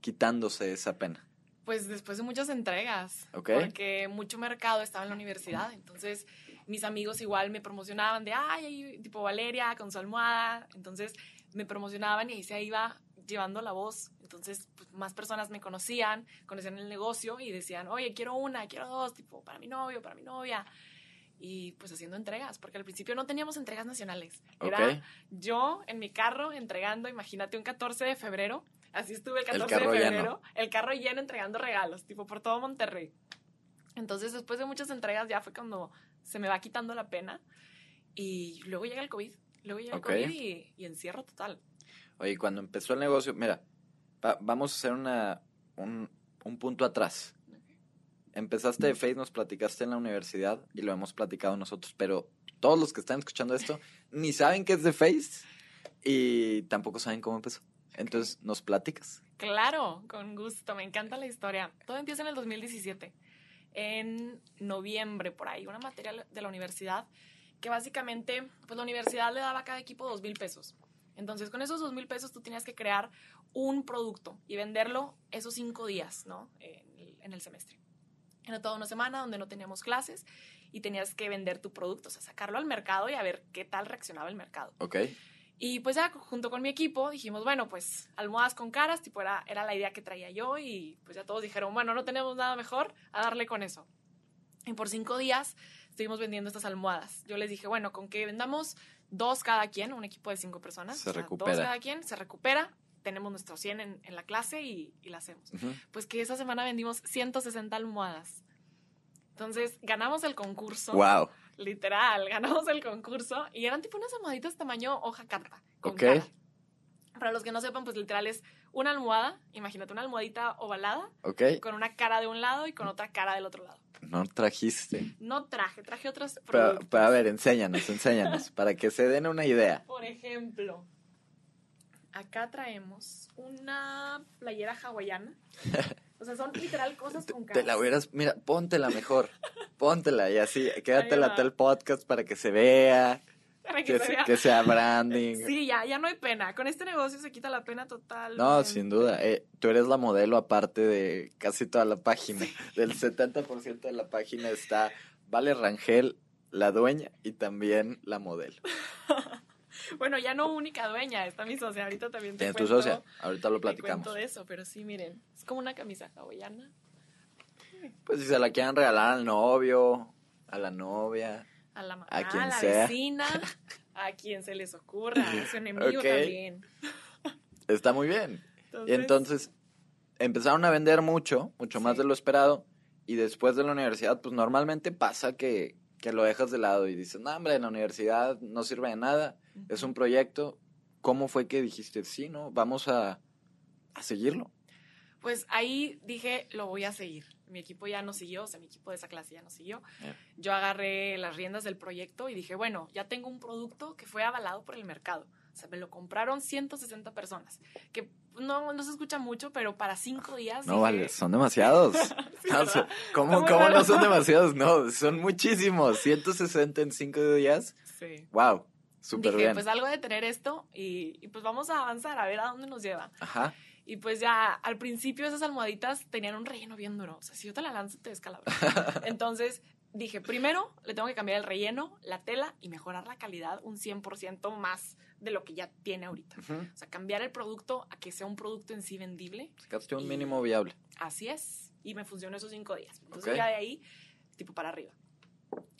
quitándose 0.00 0.72
esa 0.72 0.96
pena? 0.96 1.28
Pues 1.66 1.88
después 1.88 2.16
de 2.16 2.24
muchas 2.24 2.48
entregas. 2.48 3.28
Ok. 3.34 3.50
Porque 3.52 4.08
mucho 4.08 4.38
mercado 4.38 4.80
estaba 4.80 5.04
en 5.04 5.10
la 5.10 5.14
universidad. 5.14 5.70
Entonces, 5.74 6.26
mis 6.68 6.84
amigos 6.84 7.20
igual 7.20 7.50
me 7.50 7.60
promocionaban 7.60 8.24
de, 8.24 8.32
ay, 8.32 9.00
tipo 9.02 9.22
Valeria 9.22 9.74
con 9.76 9.90
su 9.90 9.98
almohada. 9.98 10.68
Entonces, 10.74 11.12
me 11.54 11.64
promocionaban 11.66 12.30
y 12.30 12.34
ahí 12.34 12.42
se 12.44 12.62
iba 12.62 12.96
llevando 13.26 13.60
la 13.60 13.72
voz. 13.72 14.10
Entonces, 14.20 14.68
pues, 14.76 14.90
más 14.92 15.14
personas 15.14 15.50
me 15.50 15.60
conocían, 15.60 16.26
conocían 16.46 16.78
el 16.78 16.88
negocio 16.88 17.40
y 17.40 17.50
decían, 17.50 17.88
oye, 17.88 18.12
quiero 18.14 18.34
una, 18.34 18.66
quiero 18.68 18.86
dos, 18.88 19.14
tipo, 19.14 19.42
para 19.42 19.58
mi 19.58 19.66
novio, 19.66 20.00
para 20.02 20.14
mi 20.14 20.22
novia. 20.22 20.64
Y 21.40 21.72
pues 21.72 21.92
haciendo 21.92 22.16
entregas, 22.16 22.58
porque 22.58 22.78
al 22.78 22.84
principio 22.84 23.14
no 23.14 23.24
teníamos 23.24 23.56
entregas 23.56 23.86
nacionales. 23.86 24.42
Era 24.60 24.88
Ok. 24.88 25.02
yo 25.30 25.82
en 25.86 25.98
mi 26.00 26.10
carro 26.10 26.52
entregando, 26.52 27.08
imagínate, 27.08 27.56
un 27.56 27.62
14 27.62 28.04
de 28.04 28.16
febrero. 28.16 28.64
Así 28.92 29.12
estuve 29.12 29.40
el 29.40 29.46
El 29.48 29.52
14 29.60 29.74
de 29.74 29.80
lleno. 29.80 30.00
febrero. 30.10 30.42
El 30.54 30.68
carro 30.68 30.92
lleno 30.94 31.20
entregando 31.20 31.58
regalos, 31.58 32.04
tipo 32.04 32.26
por 32.26 32.40
todo 32.40 32.58
Monterrey. 32.60 33.12
Entonces, 33.94 34.32
después 34.32 34.58
de 34.58 34.64
muchas 34.64 34.90
entregas, 34.90 35.28
ya 35.28 35.40
fue 35.40 35.52
cuando 35.52 35.90
se 36.28 36.38
me 36.38 36.48
va 36.48 36.60
quitando 36.60 36.94
la 36.94 37.08
pena. 37.08 37.40
Y 38.14 38.60
luego 38.66 38.84
llega 38.84 39.02
el 39.02 39.08
COVID. 39.08 39.32
Luego 39.64 39.80
llega 39.80 39.96
el 39.96 40.02
COVID 40.02 40.30
y, 40.30 40.72
y 40.76 40.84
encierro 40.84 41.24
total. 41.24 41.60
Oye, 42.18 42.36
cuando 42.36 42.60
empezó 42.60 42.94
el 42.94 43.00
negocio, 43.00 43.32
mira, 43.34 43.62
va- 44.24 44.38
vamos 44.40 44.72
a 44.72 44.76
hacer 44.76 44.92
una, 44.92 45.40
un, 45.76 46.08
un 46.44 46.58
punto 46.58 46.84
atrás. 46.84 47.34
Empezaste 48.34 48.86
de 48.86 48.94
Face, 48.94 49.14
nos 49.14 49.30
platicaste 49.30 49.84
en 49.84 49.90
la 49.90 49.96
universidad 49.96 50.60
y 50.74 50.82
lo 50.82 50.92
hemos 50.92 51.12
platicado 51.12 51.56
nosotros, 51.56 51.94
pero 51.96 52.28
todos 52.60 52.78
los 52.78 52.92
que 52.92 53.00
están 53.00 53.18
escuchando 53.20 53.54
esto 53.54 53.80
ni 54.12 54.32
saben 54.32 54.64
qué 54.64 54.74
es 54.74 54.82
de 54.82 54.92
Face 54.92 55.44
y 56.04 56.62
tampoco 56.62 56.98
saben 56.98 57.20
cómo 57.20 57.36
empezó. 57.36 57.60
Entonces, 57.94 58.38
¿nos 58.42 58.62
platicas? 58.62 59.22
Claro, 59.38 60.04
con 60.08 60.34
gusto. 60.36 60.74
Me 60.76 60.84
encanta 60.84 61.16
la 61.16 61.26
historia. 61.26 61.72
Todo 61.86 61.96
empieza 61.96 62.22
en 62.22 62.28
el 62.28 62.34
2017. 62.36 63.12
En 63.74 64.40
noviembre, 64.58 65.30
por 65.30 65.48
ahí, 65.48 65.66
una 65.66 65.78
materia 65.78 66.26
de 66.30 66.42
la 66.42 66.48
universidad 66.48 67.06
que 67.60 67.68
básicamente, 67.68 68.48
pues 68.66 68.76
la 68.76 68.82
universidad 68.82 69.32
le 69.32 69.40
daba 69.40 69.60
a 69.60 69.64
cada 69.64 69.78
equipo 69.78 70.08
dos 70.08 70.22
mil 70.22 70.34
pesos. 70.34 70.74
Entonces, 71.16 71.50
con 71.50 71.62
esos 71.62 71.80
dos 71.80 71.92
mil 71.92 72.06
pesos 72.06 72.32
tú 72.32 72.40
tenías 72.40 72.64
que 72.64 72.74
crear 72.74 73.10
un 73.52 73.84
producto 73.84 74.38
y 74.46 74.56
venderlo 74.56 75.16
esos 75.30 75.54
cinco 75.54 75.86
días, 75.86 76.26
¿no? 76.26 76.50
En 76.60 77.32
el, 77.32 77.40
semestre. 77.40 77.78
Era 78.44 78.62
toda 78.62 78.76
una 78.76 78.86
semana 78.86 79.20
donde 79.20 79.36
no 79.36 79.48
teníamos 79.48 79.82
clases 79.82 80.24
y 80.72 80.80
tenías 80.80 81.14
que 81.14 81.28
vender 81.28 81.58
tu 81.58 81.72
producto, 81.72 82.08
o 82.08 82.10
sea, 82.10 82.22
sacarlo 82.22 82.56
al 82.56 82.64
mercado 82.64 83.08
y 83.10 83.14
a 83.14 83.22
ver 83.22 83.44
qué 83.52 83.64
tal 83.64 83.84
reaccionaba 83.84 84.30
el 84.30 84.36
mercado. 84.36 84.72
Ok. 84.78 84.96
Y 85.60 85.80
pues 85.80 85.96
ya 85.96 86.10
junto 86.10 86.50
con 86.50 86.62
mi 86.62 86.68
equipo 86.68 87.10
dijimos, 87.10 87.42
bueno, 87.42 87.68
pues 87.68 88.08
almohadas 88.16 88.54
con 88.54 88.70
caras, 88.70 89.02
tipo 89.02 89.20
era, 89.20 89.42
era 89.46 89.64
la 89.64 89.74
idea 89.74 89.92
que 89.92 90.00
traía 90.02 90.30
yo 90.30 90.56
y 90.58 90.96
pues 91.04 91.16
ya 91.16 91.24
todos 91.24 91.42
dijeron, 91.42 91.74
bueno, 91.74 91.94
no 91.94 92.04
tenemos 92.04 92.36
nada 92.36 92.54
mejor, 92.54 92.94
a 93.12 93.22
darle 93.22 93.46
con 93.46 93.62
eso. 93.62 93.86
Y 94.66 94.74
por 94.74 94.88
cinco 94.88 95.18
días 95.18 95.56
estuvimos 95.90 96.20
vendiendo 96.20 96.48
estas 96.48 96.64
almohadas. 96.64 97.24
Yo 97.26 97.36
les 97.36 97.50
dije, 97.50 97.66
bueno, 97.66 97.90
con 97.92 98.08
que 98.08 98.24
vendamos 98.24 98.76
dos 99.10 99.42
cada 99.42 99.66
quien, 99.68 99.92
un 99.92 100.04
equipo 100.04 100.30
de 100.30 100.36
cinco 100.36 100.60
personas, 100.60 100.98
Se 100.98 101.10
o 101.10 101.12
sea, 101.12 101.22
recupera. 101.22 101.56
dos 101.56 101.64
cada 101.64 101.78
quien, 101.80 102.04
se 102.04 102.14
recupera, 102.14 102.70
tenemos 103.02 103.30
nuestro 103.32 103.56
100 103.56 103.80
en, 103.80 104.00
en 104.04 104.14
la 104.14 104.22
clase 104.22 104.62
y, 104.62 104.92
y 105.02 105.08
la 105.08 105.18
hacemos. 105.18 105.50
Pues 105.90 106.06
que 106.06 106.20
esa 106.20 106.36
semana 106.36 106.64
vendimos 106.64 107.00
160 107.04 107.74
almohadas. 107.74 108.44
Entonces 109.30 109.78
ganamos 109.82 110.24
el 110.24 110.34
concurso. 110.34 110.92
Wow. 110.92 111.30
Literal, 111.58 112.26
ganamos 112.30 112.66
el 112.68 112.82
concurso 112.82 113.46
y 113.52 113.66
eran 113.66 113.82
tipo 113.82 113.98
unas 113.98 114.12
almohaditas 114.14 114.56
tamaño 114.56 114.98
hoja 115.02 115.26
carta. 115.26 115.62
Con 115.80 115.92
Ok. 115.92 115.98
cara. 115.98 116.26
Para 117.18 117.32
los 117.32 117.42
que 117.42 117.50
no 117.50 117.60
sepan, 117.60 117.82
pues 117.84 117.96
literal 117.96 118.28
es 118.28 118.44
una 118.72 118.92
almohada, 118.92 119.40
imagínate 119.52 119.92
una 119.92 120.02
almohadita 120.02 120.52
ovalada 120.58 121.10
Ok. 121.22 121.42
con 121.60 121.74
una 121.74 121.96
cara 121.96 122.20
de 122.20 122.28
un 122.28 122.40
lado 122.40 122.68
y 122.68 122.72
con 122.72 122.86
otra 122.86 123.10
cara 123.10 123.34
del 123.34 123.44
otro 123.44 123.64
lado. 123.64 123.78
No 124.02 124.24
trajiste. 124.24 125.16
No 125.18 125.46
traje, 125.46 125.82
traje 125.82 126.08
otros 126.08 126.38
Pero, 126.48 126.78
pero 126.88 127.02
a 127.04 127.10
ver, 127.10 127.26
enséñanos, 127.26 127.90
enséñanos, 127.90 128.50
para 128.54 128.74
que 128.76 128.92
se 128.92 129.08
den 129.08 129.26
una 129.26 129.44
idea. 129.44 129.82
Por 129.88 130.04
ejemplo, 130.04 130.84
acá 132.12 132.48
traemos 132.50 133.28
una 133.36 134.24
playera 134.38 134.76
hawaiana. 134.80 135.34
O 136.20 136.24
sea, 136.24 136.34
son 136.36 136.50
literal 136.54 136.96
cosas 136.96 137.24
con 137.26 137.46
Te 137.46 137.52
caras. 137.52 137.66
la 137.66 137.78
hubieras, 137.78 138.08
mira, 138.12 138.34
póntela 138.44 138.90
mejor. 138.90 139.30
Póntela 139.76 140.30
y 140.30 140.38
así, 140.38 140.68
quédatela 140.84 141.34
todo 141.34 141.46
el 141.46 141.52
podcast 141.52 142.04
para 142.04 142.24
que 142.24 142.34
se 142.34 142.50
vea, 142.50 143.20
Para 143.62 143.78
que 143.84 143.84
que, 143.84 143.98
se 144.00 144.04
se- 144.06 144.12
vea. 144.12 144.24
que 144.24 144.36
sea 144.36 144.62
branding. 144.62 145.36
Sí, 145.46 145.66
ya, 145.66 145.84
ya 145.84 145.98
no 145.98 146.08
hay 146.08 146.16
pena. 146.16 146.54
Con 146.56 146.66
este 146.66 146.84
negocio 146.84 147.20
se 147.20 147.30
quita 147.30 147.48
la 147.50 147.62
pena 147.64 147.86
total. 147.86 148.36
No, 148.36 148.64
sin 148.64 148.88
duda. 148.90 149.22
eh, 149.22 149.46
tú 149.60 149.68
eres 149.68 149.86
la 149.86 149.96
modelo 149.96 150.36
aparte 150.36 150.80
de 150.80 151.30
casi 151.38 151.66
toda 151.66 151.84
la 151.84 151.96
página. 152.02 152.40
Del 152.76 152.94
70% 152.94 153.80
de 153.80 153.92
la 153.92 154.08
página 154.10 154.50
está 154.50 154.90
Vale 155.28 155.54
Rangel, 155.54 156.18
la 156.50 156.72
dueña, 156.72 157.12
y 157.22 157.32
también 157.32 158.00
la 158.02 158.18
modelo. 158.18 158.56
Bueno, 159.96 160.18
ya 160.18 160.34
no 160.34 160.52
única 160.52 160.88
dueña, 160.88 161.26
está 161.26 161.44
mi 161.46 161.56
socia. 161.56 161.84
Ahorita 161.84 162.10
también 162.10 162.34
te 162.36 162.44
¿Tienes 162.44 162.56
tu 162.56 162.64
cuento- 162.66 162.76
socia? 162.82 163.02
Ahorita 163.20 163.48
lo 163.50 163.56
te 163.56 163.60
platicamos. 163.62 164.04
cuento 164.06 164.14
de 164.14 164.24
eso, 164.24 164.44
pero 164.44 164.64
sí, 164.64 164.84
miren. 164.84 165.22
Es 165.34 165.44
como 165.44 165.60
una 165.60 165.74
camisa 165.74 166.10
hawaiana. 166.16 166.70
Pues 168.04 168.20
si 168.20 168.26
se 168.26 168.38
la 168.38 168.50
quieren 168.50 168.74
regalar 168.74 169.14
al 169.14 169.24
novio, 169.24 170.12
a 170.48 170.58
la 170.58 170.70
novia. 170.70 171.46
A 171.74 171.82
la 171.82 171.96
mamá, 171.96 172.06
A 172.10 172.22
la 172.46 172.50
sea. 172.58 172.82
vecina, 172.82 173.24
a 173.94 174.12
quien 174.12 174.42
se 174.42 174.54
les 174.54 174.74
ocurra, 174.74 175.22
a 175.30 175.46
su 175.46 175.56
enemigo 175.58 176.02
también. 176.02 176.66
Está 177.68 177.92
muy 177.92 178.08
bien. 178.08 178.42
Y 178.86 178.92
Entonces, 178.92 178.98
entonces 178.98 179.50
empezaron 180.18 180.64
a 180.64 180.70
vender 180.70 181.02
mucho, 181.02 181.52
mucho 181.58 181.80
más 181.80 181.96
de 181.96 182.04
lo 182.04 182.12
esperado. 182.12 182.66
Y 183.06 183.14
después 183.14 183.56
de 183.56 183.62
la 183.64 183.72
universidad, 183.72 184.20
pues 184.20 184.34
normalmente 184.34 184.90
pasa 184.92 185.34
que, 185.36 185.76
que 185.98 186.12
lo 186.12 186.24
dejas 186.24 186.50
de 186.50 186.58
lado 186.58 186.86
y 186.88 186.94
dices, 186.96 187.20
no, 187.20 187.34
hombre, 187.34 187.54
en 187.54 187.62
la 187.62 187.68
universidad 187.68 188.38
no 188.40 188.64
sirve 188.64 188.88
de 188.90 188.96
nada, 188.96 189.36
es 189.68 189.82
un 189.82 189.94
proyecto. 189.94 190.58
¿Cómo 191.00 191.28
fue 191.28 191.46
que 191.46 191.62
dijiste, 191.62 192.04
sí, 192.04 192.28
no, 192.28 192.50
vamos 192.50 192.88
a, 192.88 193.20
a 193.94 194.02
seguirlo? 194.02 194.50
Pues 195.20 195.46
ahí 195.48 196.00
dije, 196.04 196.48
lo 196.52 196.66
voy 196.66 196.84
a 196.84 196.92
seguir. 196.92 197.24
Mi 197.48 197.58
equipo 197.58 197.86
ya 197.86 198.02
no 198.02 198.12
siguió, 198.12 198.44
o 198.44 198.46
sea, 198.46 198.60
mi 198.60 198.66
equipo 198.66 198.90
de 198.90 198.96
esa 198.96 199.08
clase 199.08 199.34
ya 199.34 199.42
no 199.42 199.50
siguió. 199.50 199.82
Yo 200.36 200.52
agarré 200.52 201.18
las 201.18 201.36
riendas 201.36 201.64
del 201.64 201.76
proyecto 201.76 202.28
y 202.28 202.34
dije, 202.34 202.54
bueno, 202.54 202.88
ya 202.92 203.08
tengo 203.08 203.28
un 203.28 203.40
producto 203.40 203.96
que 203.96 204.06
fue 204.06 204.22
avalado 204.22 204.64
por 204.64 204.76
el 204.76 204.84
mercado. 204.84 205.26
O 205.52 205.56
sea, 205.56 205.68
me 205.68 205.76
lo 205.76 205.90
compraron 205.90 206.40
160 206.40 207.14
personas, 207.14 207.58
que 207.92 208.10
no, 208.38 208.72
no 208.72 208.82
se 208.84 208.90
escucha 208.90 209.18
mucho, 209.18 209.52
pero 209.52 209.76
para 209.76 209.96
cinco 209.96 210.36
días... 210.36 210.66
No, 210.66 210.74
dije, 210.74 210.82
vale, 210.82 211.08
son 211.08 211.32
demasiados. 211.32 211.96
Sí, 212.42 212.48
No, 212.52 212.64
¿Cómo, 213.12 213.44
cómo 213.44 213.68
no 213.68 213.82
son 213.82 214.00
demasiados? 214.00 214.54
No, 214.54 214.90
son 214.92 215.18
muchísimos. 215.18 215.98
160 215.98 216.82
en 216.82 216.92
5 216.92 217.34
días. 217.34 217.74
Sí. 217.98 218.28
Wow, 218.30 218.64
súper 219.00 219.32
Dije, 219.32 219.44
bien. 219.44 219.54
pues 219.54 219.66
algo 219.66 219.86
de 219.86 219.98
tener 219.98 220.24
esto 220.24 220.66
y, 220.74 221.18
y 221.22 221.28
pues 221.28 221.42
vamos 221.44 221.70
a 221.70 221.80
avanzar, 221.82 222.18
a 222.18 222.26
ver 222.26 222.40
a 222.40 222.48
dónde 222.48 222.66
nos 222.66 222.82
lleva. 222.82 223.10
Ajá. 223.20 223.54
Y 223.84 223.96
pues 223.96 224.20
ya 224.20 224.52
al 224.52 224.76
principio 224.76 225.26
esas 225.26 225.40
almohaditas 225.42 226.04
tenían 226.10 226.34
un 226.34 226.44
relleno 226.44 226.76
bien 226.76 226.98
duro. 226.98 227.16
O 227.18 227.22
sea, 227.22 227.34
si 227.34 227.46
yo 227.48 227.54
te 227.54 227.62
la 227.62 227.72
lanzo, 227.72 227.98
te 228.02 228.10
descalabra. 228.10 228.44
Entonces 229.06 229.62
dije, 229.94 230.20
primero 230.20 230.74
le 230.84 230.92
tengo 230.92 231.08
que 231.08 231.14
cambiar 231.14 231.38
el 231.38 231.44
relleno, 231.44 231.96
la 232.02 232.22
tela 232.22 232.54
y 232.60 232.68
mejorar 232.68 233.06
la 233.06 233.16
calidad 233.16 233.60
un 233.62 233.76
100% 233.78 234.54
más 234.56 234.98
de 235.20 235.30
lo 235.30 235.42
que 235.42 235.54
ya 235.54 235.70
tiene 235.82 236.04
ahorita. 236.06 236.36
Ujú. 236.40 236.52
O 236.54 236.76
sea, 236.76 236.88
cambiar 236.90 237.22
el 237.22 237.30
producto 237.32 237.86
a 237.90 237.96
que 237.98 238.12
sea 238.12 238.26
un 238.26 238.36
producto 238.36 238.74
en 238.74 238.82
sí 238.82 238.98
vendible. 238.98 239.50
Sacaste 239.56 239.96
un 239.96 240.06
mínimo 240.06 240.42
viable. 240.42 240.74
Así 240.98 241.28
es. 241.28 241.72
Y 241.82 241.94
me 241.94 242.04
funcionó 242.04 242.36
esos 242.36 242.50
cinco 242.50 242.74
días. 242.76 243.00
Entonces 243.04 243.30
Ok. 243.32 243.36
ya 243.38 243.46
de 243.46 243.54
ahí, 243.54 243.80
tipo 244.36 244.52
para 244.52 244.68
arriba. 244.68 244.92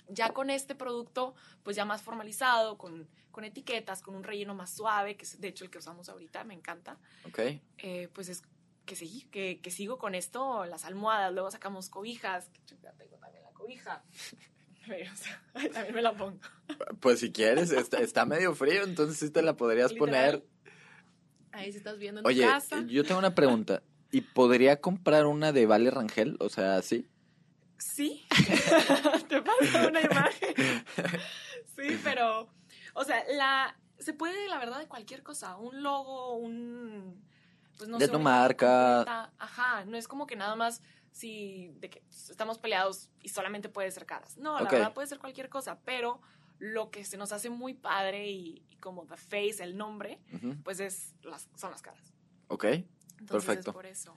Ya 0.09 0.33
con 0.33 0.51
este 0.51 0.75
producto, 0.75 1.35
pues 1.63 1.77
ya 1.77 1.85
más 1.85 2.03
formalizado, 2.03 2.79
con, 2.79 3.09
con 3.31 3.45
etiquetas, 3.45 4.03
con 4.03 4.15
un 4.15 4.25
relleno 4.25 4.55
más 4.55 4.71
suave, 4.75 5.17
que 5.17 5.25
es 5.25 5.41
de 5.41 5.49
hecho 5.49 5.65
el 5.65 5.71
que 5.71 5.79
usamos 5.79 6.09
ahorita, 6.09 6.45
me 6.45 6.55
encanta. 6.55 6.99
Ok. 7.27 7.39
eh, 7.79 8.09
pues 8.13 8.29
es 8.29 8.43
que 8.87 8.97
seguí, 8.97 9.25
que, 9.25 9.61
que 9.61 9.71
sigo 9.71 9.99
con 9.99 10.15
esto, 10.15 10.65
las 10.65 10.87
almohadas, 10.87 11.33
luego 11.35 11.51
sacamos 11.51 11.91
cobijas, 11.91 12.49
que 12.49 12.77
ya 12.83 12.93
tengo 12.93 13.17
también 13.19 13.45
la 13.45 13.51
cobija. 13.53 14.03
O 14.89 15.17
sea, 15.17 15.43
ay, 15.55 15.69
también 15.69 15.95
me 15.97 16.01
la 16.01 16.17
pongo. 16.17 16.41
Pues 17.01 17.21
si 17.21 17.31
quieres, 17.31 17.71
está, 17.73 17.99
está 17.99 18.25
medio 18.25 18.55
frío, 18.55 18.85
entonces 18.85 19.19
sí 19.19 19.29
te 19.29 19.43
la 19.43 19.55
podrías 19.55 19.93
Literal, 19.93 20.41
poner. 20.41 20.47
Ahí 21.53 21.71
si 21.73 21.77
estás 21.77 21.99
viendo 21.99 22.21
en 22.21 22.25
tu 22.25 22.29
Oye, 22.29 22.41
casa. 22.47 22.83
yo 22.87 23.05
tengo 23.05 23.19
una 23.19 23.35
pregunta. 23.35 23.83
¿Y 24.11 24.23
podría 24.23 24.81
comprar 24.81 25.27
una 25.27 25.53
de 25.53 25.67
Vale 25.67 25.91
Rangel? 25.91 26.37
O 26.41 26.49
sea, 26.49 26.81
sí. 26.81 27.07
Sí, 27.79 28.27
te 29.29 29.41
paso 29.43 29.89
una 29.89 30.01
imagen. 30.01 30.55
Sí, 31.77 31.99
pero, 32.03 32.49
o 32.95 33.05
sea, 33.05 33.23
la, 33.31 33.77
se 33.99 34.13
puede, 34.13 34.49
la 34.49 34.59
verdad, 34.59 34.79
de 34.79 34.87
cualquier 34.89 35.23
cosa. 35.23 35.57
Un 35.57 35.83
logo, 35.83 36.35
un, 36.37 37.25
pues 37.77 37.89
no 37.89 37.99
De 37.99 38.07
sé, 38.07 38.13
tu 38.13 38.19
marca. 38.19 38.97
completa. 39.05 39.33
Ajá, 39.39 39.85
no 39.85 39.97
es 39.97 40.09
como 40.09 40.27
que 40.27 40.37
nada 40.37 40.57
más 40.57 40.83
si 41.13 41.69
de 41.79 41.91
que 41.91 42.03
estamos 42.11 42.59
peleados 42.59 43.11
y 43.23 43.29
solamente 43.29 43.69
puede 43.69 43.91
ser 43.91 44.07
caras. 44.07 44.37
No, 44.37 44.59
la 44.61 44.71
verdad 44.71 44.93
puede 44.93 45.07
ser 45.09 45.19
cualquier 45.19 45.49
cosa, 45.49 45.79
pero 45.85 46.21
lo 46.59 46.91
que 46.91 47.05
se 47.05 47.17
nos 47.17 47.31
hace 47.33 47.51
muy 47.51 47.75
padre 47.75 48.29
y, 48.31 48.65
y 48.69 48.77
como 48.77 49.07
the 49.07 49.17
face, 49.17 49.63
el 49.63 49.77
nombre, 49.77 50.21
pues 50.65 50.81
es 50.81 51.15
las, 51.23 51.49
son 51.57 51.71
las 51.71 51.83
caras. 51.83 52.13
Ok. 52.49 52.65
Entonces 52.65 53.47
Perfecto. 53.47 53.71
es 53.71 53.75
por 53.75 53.87
eso. 53.87 54.15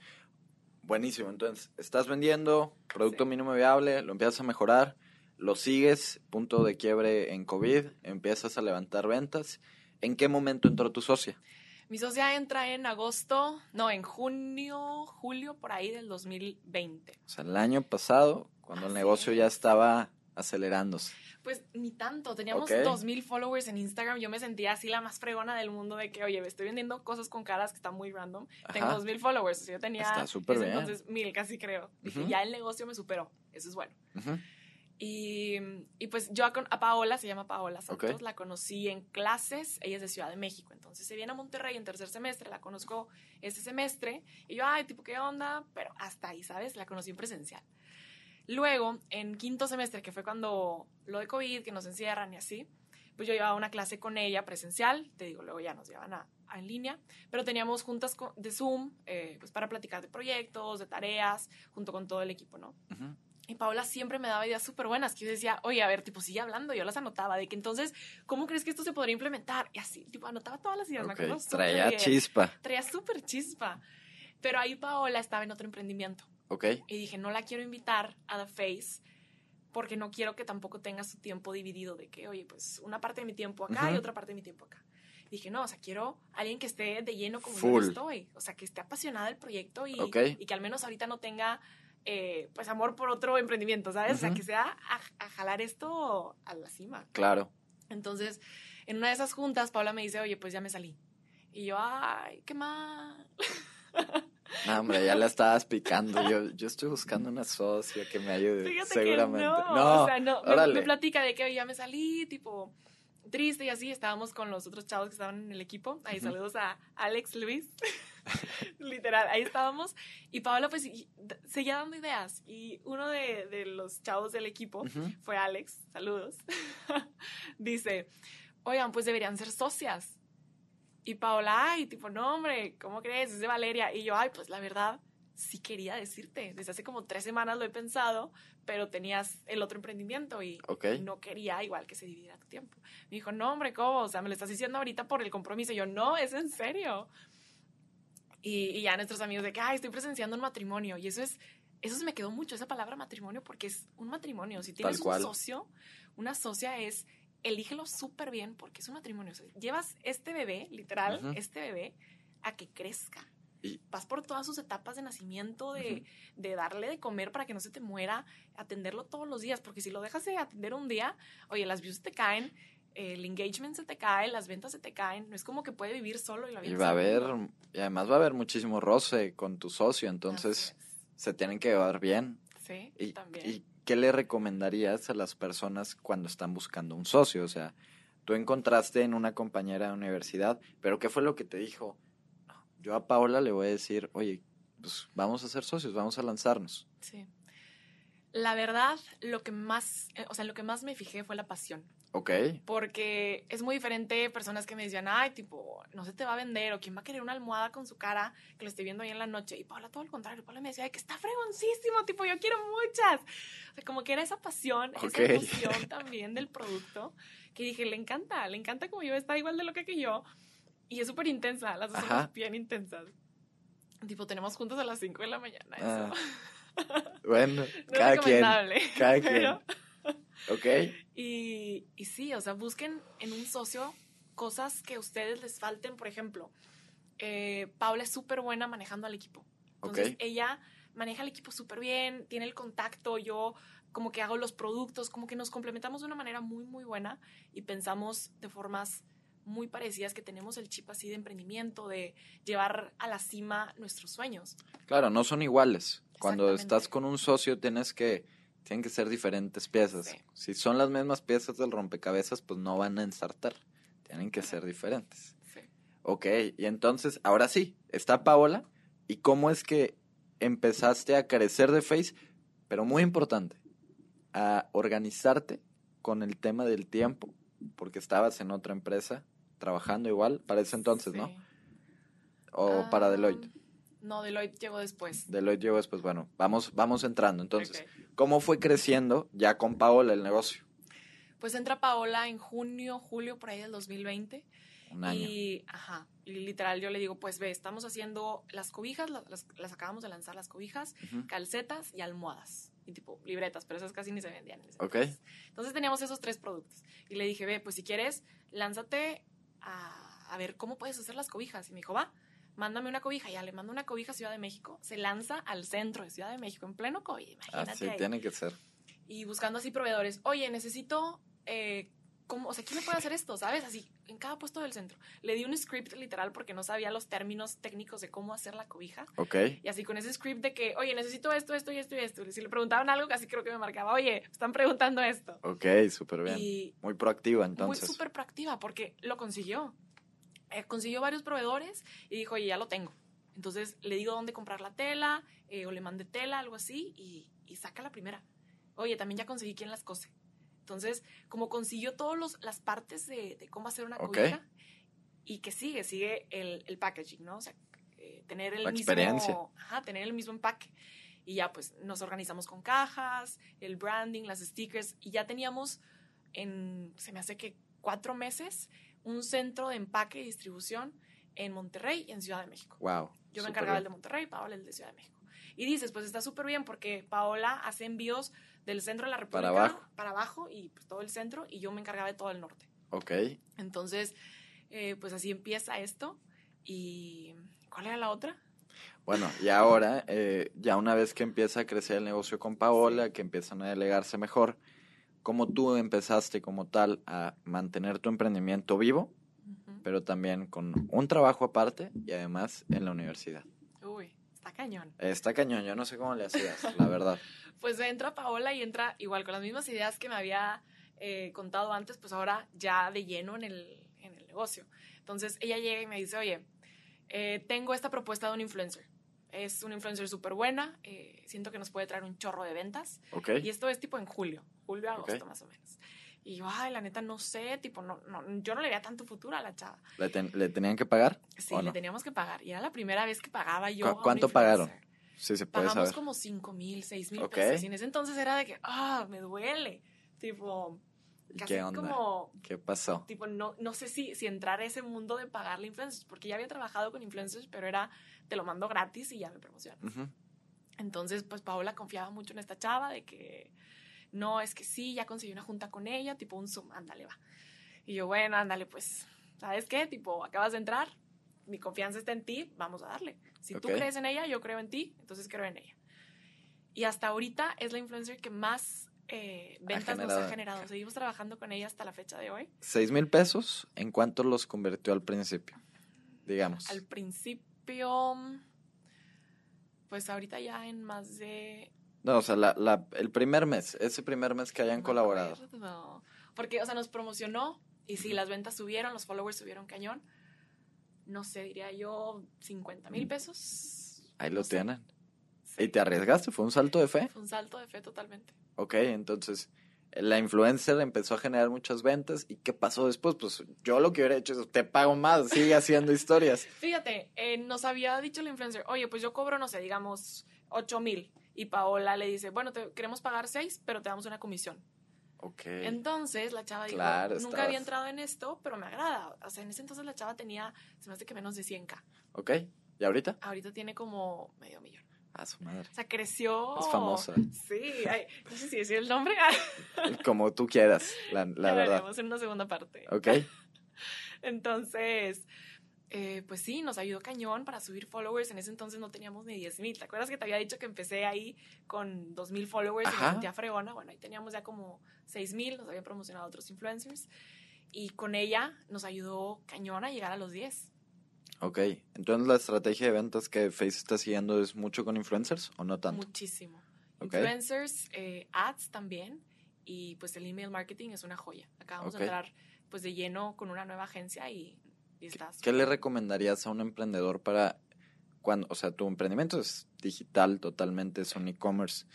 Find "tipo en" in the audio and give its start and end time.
423.78-424.06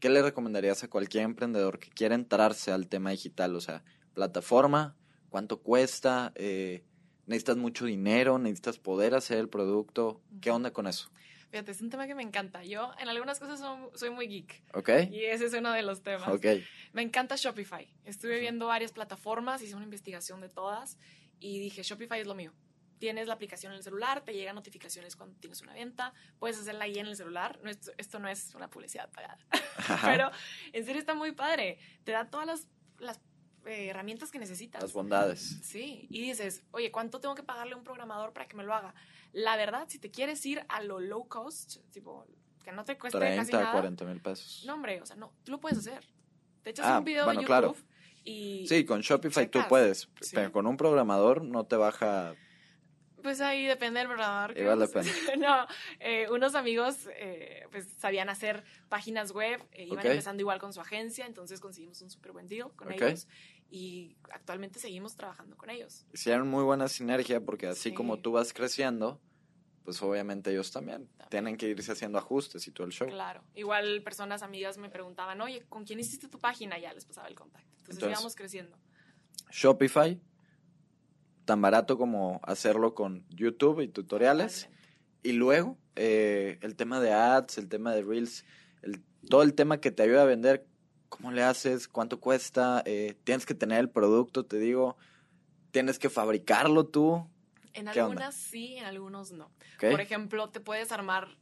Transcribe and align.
¿Qué 0.00 0.10
le 0.10 0.20
recomendarías 0.20 0.82
a 0.82 0.88
cualquier 0.88 1.24
emprendedor 1.24 1.78
que 1.78 1.88
quiera 1.88 2.14
entrarse 2.14 2.72
al 2.72 2.88
tema 2.88 3.10
digital? 3.10 3.54
O 3.54 3.60
sea, 3.60 3.84
plataforma, 4.14 4.96
cuánto 5.30 5.62
cuesta, 5.62 6.32
eh, 6.34 6.84
necesitas 7.26 7.56
mucho 7.56 7.86
dinero, 7.86 8.38
necesitas 8.38 8.78
poder 8.78 9.14
hacer 9.14 9.38
el 9.38 9.48
producto. 9.48 10.20
¿Qué 10.40 10.50
onda 10.50 10.72
con 10.72 10.86
eso? 10.86 11.10
Fíjate, 11.50 11.70
es 11.70 11.82
un 11.82 11.90
tema 11.90 12.06
que 12.06 12.14
me 12.14 12.22
encanta. 12.22 12.64
Yo 12.64 12.92
en 12.98 13.08
algunas 13.08 13.38
cosas 13.38 13.60
soy, 13.60 13.78
soy 13.94 14.10
muy 14.10 14.26
geek 14.26 14.62
¿Ok? 14.74 14.88
y 15.10 15.24
ese 15.24 15.46
es 15.46 15.52
uno 15.52 15.70
de 15.72 15.82
los 15.82 16.02
temas. 16.02 16.28
Ok. 16.28 16.46
Me 16.94 17.02
encanta 17.02 17.36
Shopify. 17.36 17.86
Estuve 18.04 18.40
viendo 18.40 18.66
varias 18.66 18.92
plataformas, 18.92 19.62
hice 19.62 19.74
una 19.74 19.84
investigación 19.84 20.40
de 20.40 20.48
todas 20.48 20.98
y 21.42 21.58
dije, 21.58 21.82
Shopify 21.82 22.20
es 22.20 22.26
lo 22.26 22.34
mío. 22.34 22.52
Tienes 22.98 23.26
la 23.26 23.34
aplicación 23.34 23.72
en 23.72 23.78
el 23.78 23.82
celular, 23.82 24.24
te 24.24 24.32
llegan 24.32 24.54
notificaciones 24.54 25.16
cuando 25.16 25.36
tienes 25.40 25.60
una 25.60 25.74
venta, 25.74 26.14
puedes 26.38 26.56
hacerla 26.60 26.84
ahí 26.84 26.98
en 26.98 27.06
el 27.06 27.16
celular. 27.16 27.58
No, 27.62 27.68
esto, 27.68 27.90
esto 27.98 28.20
no 28.20 28.28
es 28.28 28.54
una 28.54 28.70
publicidad 28.70 29.10
pagada, 29.10 29.38
pero 30.04 30.30
en 30.72 30.84
serio 30.84 31.00
está 31.00 31.14
muy 31.14 31.32
padre. 31.32 31.78
Te 32.04 32.12
da 32.12 32.30
todas 32.30 32.46
las, 32.46 32.68
las 33.00 33.20
eh, 33.66 33.88
herramientas 33.88 34.30
que 34.30 34.38
necesitas. 34.38 34.80
Las 34.80 34.92
bondades. 34.92 35.40
Sí, 35.64 36.06
y 36.10 36.20
dices, 36.20 36.62
oye, 36.70 36.92
¿cuánto 36.92 37.18
tengo 37.18 37.34
que 37.34 37.42
pagarle 37.42 37.72
a 37.74 37.76
un 37.76 37.82
programador 37.82 38.32
para 38.32 38.46
que 38.46 38.56
me 38.56 38.62
lo 38.62 38.72
haga? 38.72 38.94
La 39.32 39.56
verdad, 39.56 39.86
si 39.88 39.98
te 39.98 40.12
quieres 40.12 40.46
ir 40.46 40.64
a 40.68 40.80
lo 40.80 41.00
low 41.00 41.26
cost, 41.26 41.78
tipo, 41.90 42.24
que 42.62 42.70
no 42.70 42.84
te 42.84 42.96
cueste 42.98 43.18
casi 43.18 43.50
30, 43.50 43.58
nada. 43.60 43.72
40 43.72 44.04
mil 44.04 44.20
pesos. 44.20 44.62
No, 44.64 44.74
hombre, 44.74 45.00
o 45.02 45.06
sea, 45.06 45.16
no, 45.16 45.32
tú 45.42 45.50
lo 45.50 45.58
puedes 45.58 45.78
hacer. 45.78 46.06
Te 46.62 46.70
echas 46.70 46.86
Ah, 46.86 46.98
un 46.98 47.04
video 47.04 47.24
bueno, 47.24 47.40
de 47.40 47.46
claro. 47.48 47.74
Y 48.24 48.66
Sí, 48.68 48.84
con 48.84 49.00
Shopify 49.00 49.48
tú 49.50 49.60
puedes, 49.68 50.08
Sí. 50.20 50.34
pero 50.34 50.52
con 50.52 50.66
un 50.66 50.76
programador 50.76 51.42
no 51.44 51.64
te 51.66 51.76
baja. 51.76 52.34
pues 53.22 53.40
ahí 53.40 53.66
depende 53.66 54.00
del 54.00 54.08
programador. 54.08 54.58
Igual 54.58 54.80
depende. 54.80 55.08
no, 55.38 55.66
eh, 56.00 56.26
unos 56.30 56.56
amigos 56.56 57.08
eh, 57.16 57.64
pues 57.70 57.86
sabían 57.98 58.28
hacer 58.28 58.64
páginas 58.88 59.30
web, 59.30 59.60
eh, 59.72 59.84
iban 59.84 60.00
Ok. 60.00 60.06
empezando 60.06 60.40
igual 60.40 60.58
con 60.58 60.72
su 60.72 60.80
agencia, 60.80 61.24
entonces 61.26 61.60
conseguimos 61.60 62.02
un 62.02 62.10
súper 62.10 62.32
buen 62.32 62.48
deal 62.48 62.72
con 62.74 62.88
Ok. 62.88 63.00
ellos 63.02 63.28
y 63.70 64.16
actualmente 64.32 64.80
seguimos 64.80 65.14
trabajando 65.14 65.56
con 65.56 65.70
ellos. 65.70 66.04
Hicieron 66.12 66.48
muy 66.48 66.64
buena 66.64 66.88
sinergia 66.88 67.40
porque 67.40 67.68
así 67.68 67.90
Sí. 67.90 67.94
como 67.94 68.18
tú 68.18 68.32
vas 68.32 68.52
creciendo, 68.52 69.20
pues 69.84 70.00
obviamente 70.02 70.50
ellos 70.50 70.70
también 70.70 71.06
También. 71.06 71.28
tienen 71.28 71.56
que 71.56 71.68
irse 71.68 71.92
haciendo 71.92 72.18
ajustes 72.18 72.66
y 72.66 72.70
todo 72.70 72.86
el 72.86 72.92
show. 72.92 73.08
Claro. 73.08 73.42
Igual 73.54 74.02
personas 74.02 74.42
amigas 74.42 74.78
me 74.78 74.88
preguntaban, 74.90 75.40
oye, 75.40 75.64
¿con 75.68 75.84
quién 75.84 75.98
hiciste 76.00 76.28
tu 76.28 76.38
página? 76.38 76.78
Ya 76.78 76.92
les 76.92 77.04
pasaba 77.04 77.28
el 77.28 77.34
contacto. 77.34 77.68
Entonces, 77.78 77.94
Entonces- 77.96 78.18
íbamos 78.18 78.36
creciendo. 78.36 78.76
Shopify, 79.50 80.20
tan 81.44 81.60
barato 81.60 81.98
como 81.98 82.40
hacerlo 82.44 82.94
con 82.94 83.26
YouTube 83.28 83.80
y 83.80 83.88
tutoriales. 83.88 84.62
Totalmente. 84.62 84.82
Y 85.24 85.32
luego, 85.32 85.78
eh, 85.96 86.58
el 86.62 86.74
tema 86.76 87.00
de 87.00 87.12
ads, 87.12 87.58
el 87.58 87.68
tema 87.68 87.94
de 87.94 88.02
reels, 88.02 88.44
el, 88.82 89.02
todo 89.28 89.42
el 89.42 89.54
tema 89.54 89.80
que 89.80 89.90
te 89.90 90.02
ayuda 90.02 90.22
a 90.22 90.26
vender, 90.26 90.66
¿cómo 91.08 91.30
le 91.32 91.42
haces? 91.42 91.88
¿Cuánto 91.88 92.18
cuesta? 92.20 92.82
Eh, 92.86 93.16
tienes 93.24 93.46
que 93.46 93.54
tener 93.54 93.78
el 93.80 93.90
producto, 93.90 94.44
te 94.46 94.58
digo, 94.58 94.96
tienes 95.70 95.98
que 95.98 96.08
fabricarlo 96.10 96.86
tú. 96.86 97.28
En 97.74 97.88
algunas 97.88 98.34
sí, 98.34 98.76
en 98.76 98.84
algunos 98.84 99.32
no. 99.32 99.46
¿ok? 99.76 99.90
Por 99.90 100.00
ejemplo, 100.00 100.50
te 100.50 100.60
puedes 100.60 100.92
armar 100.92 101.38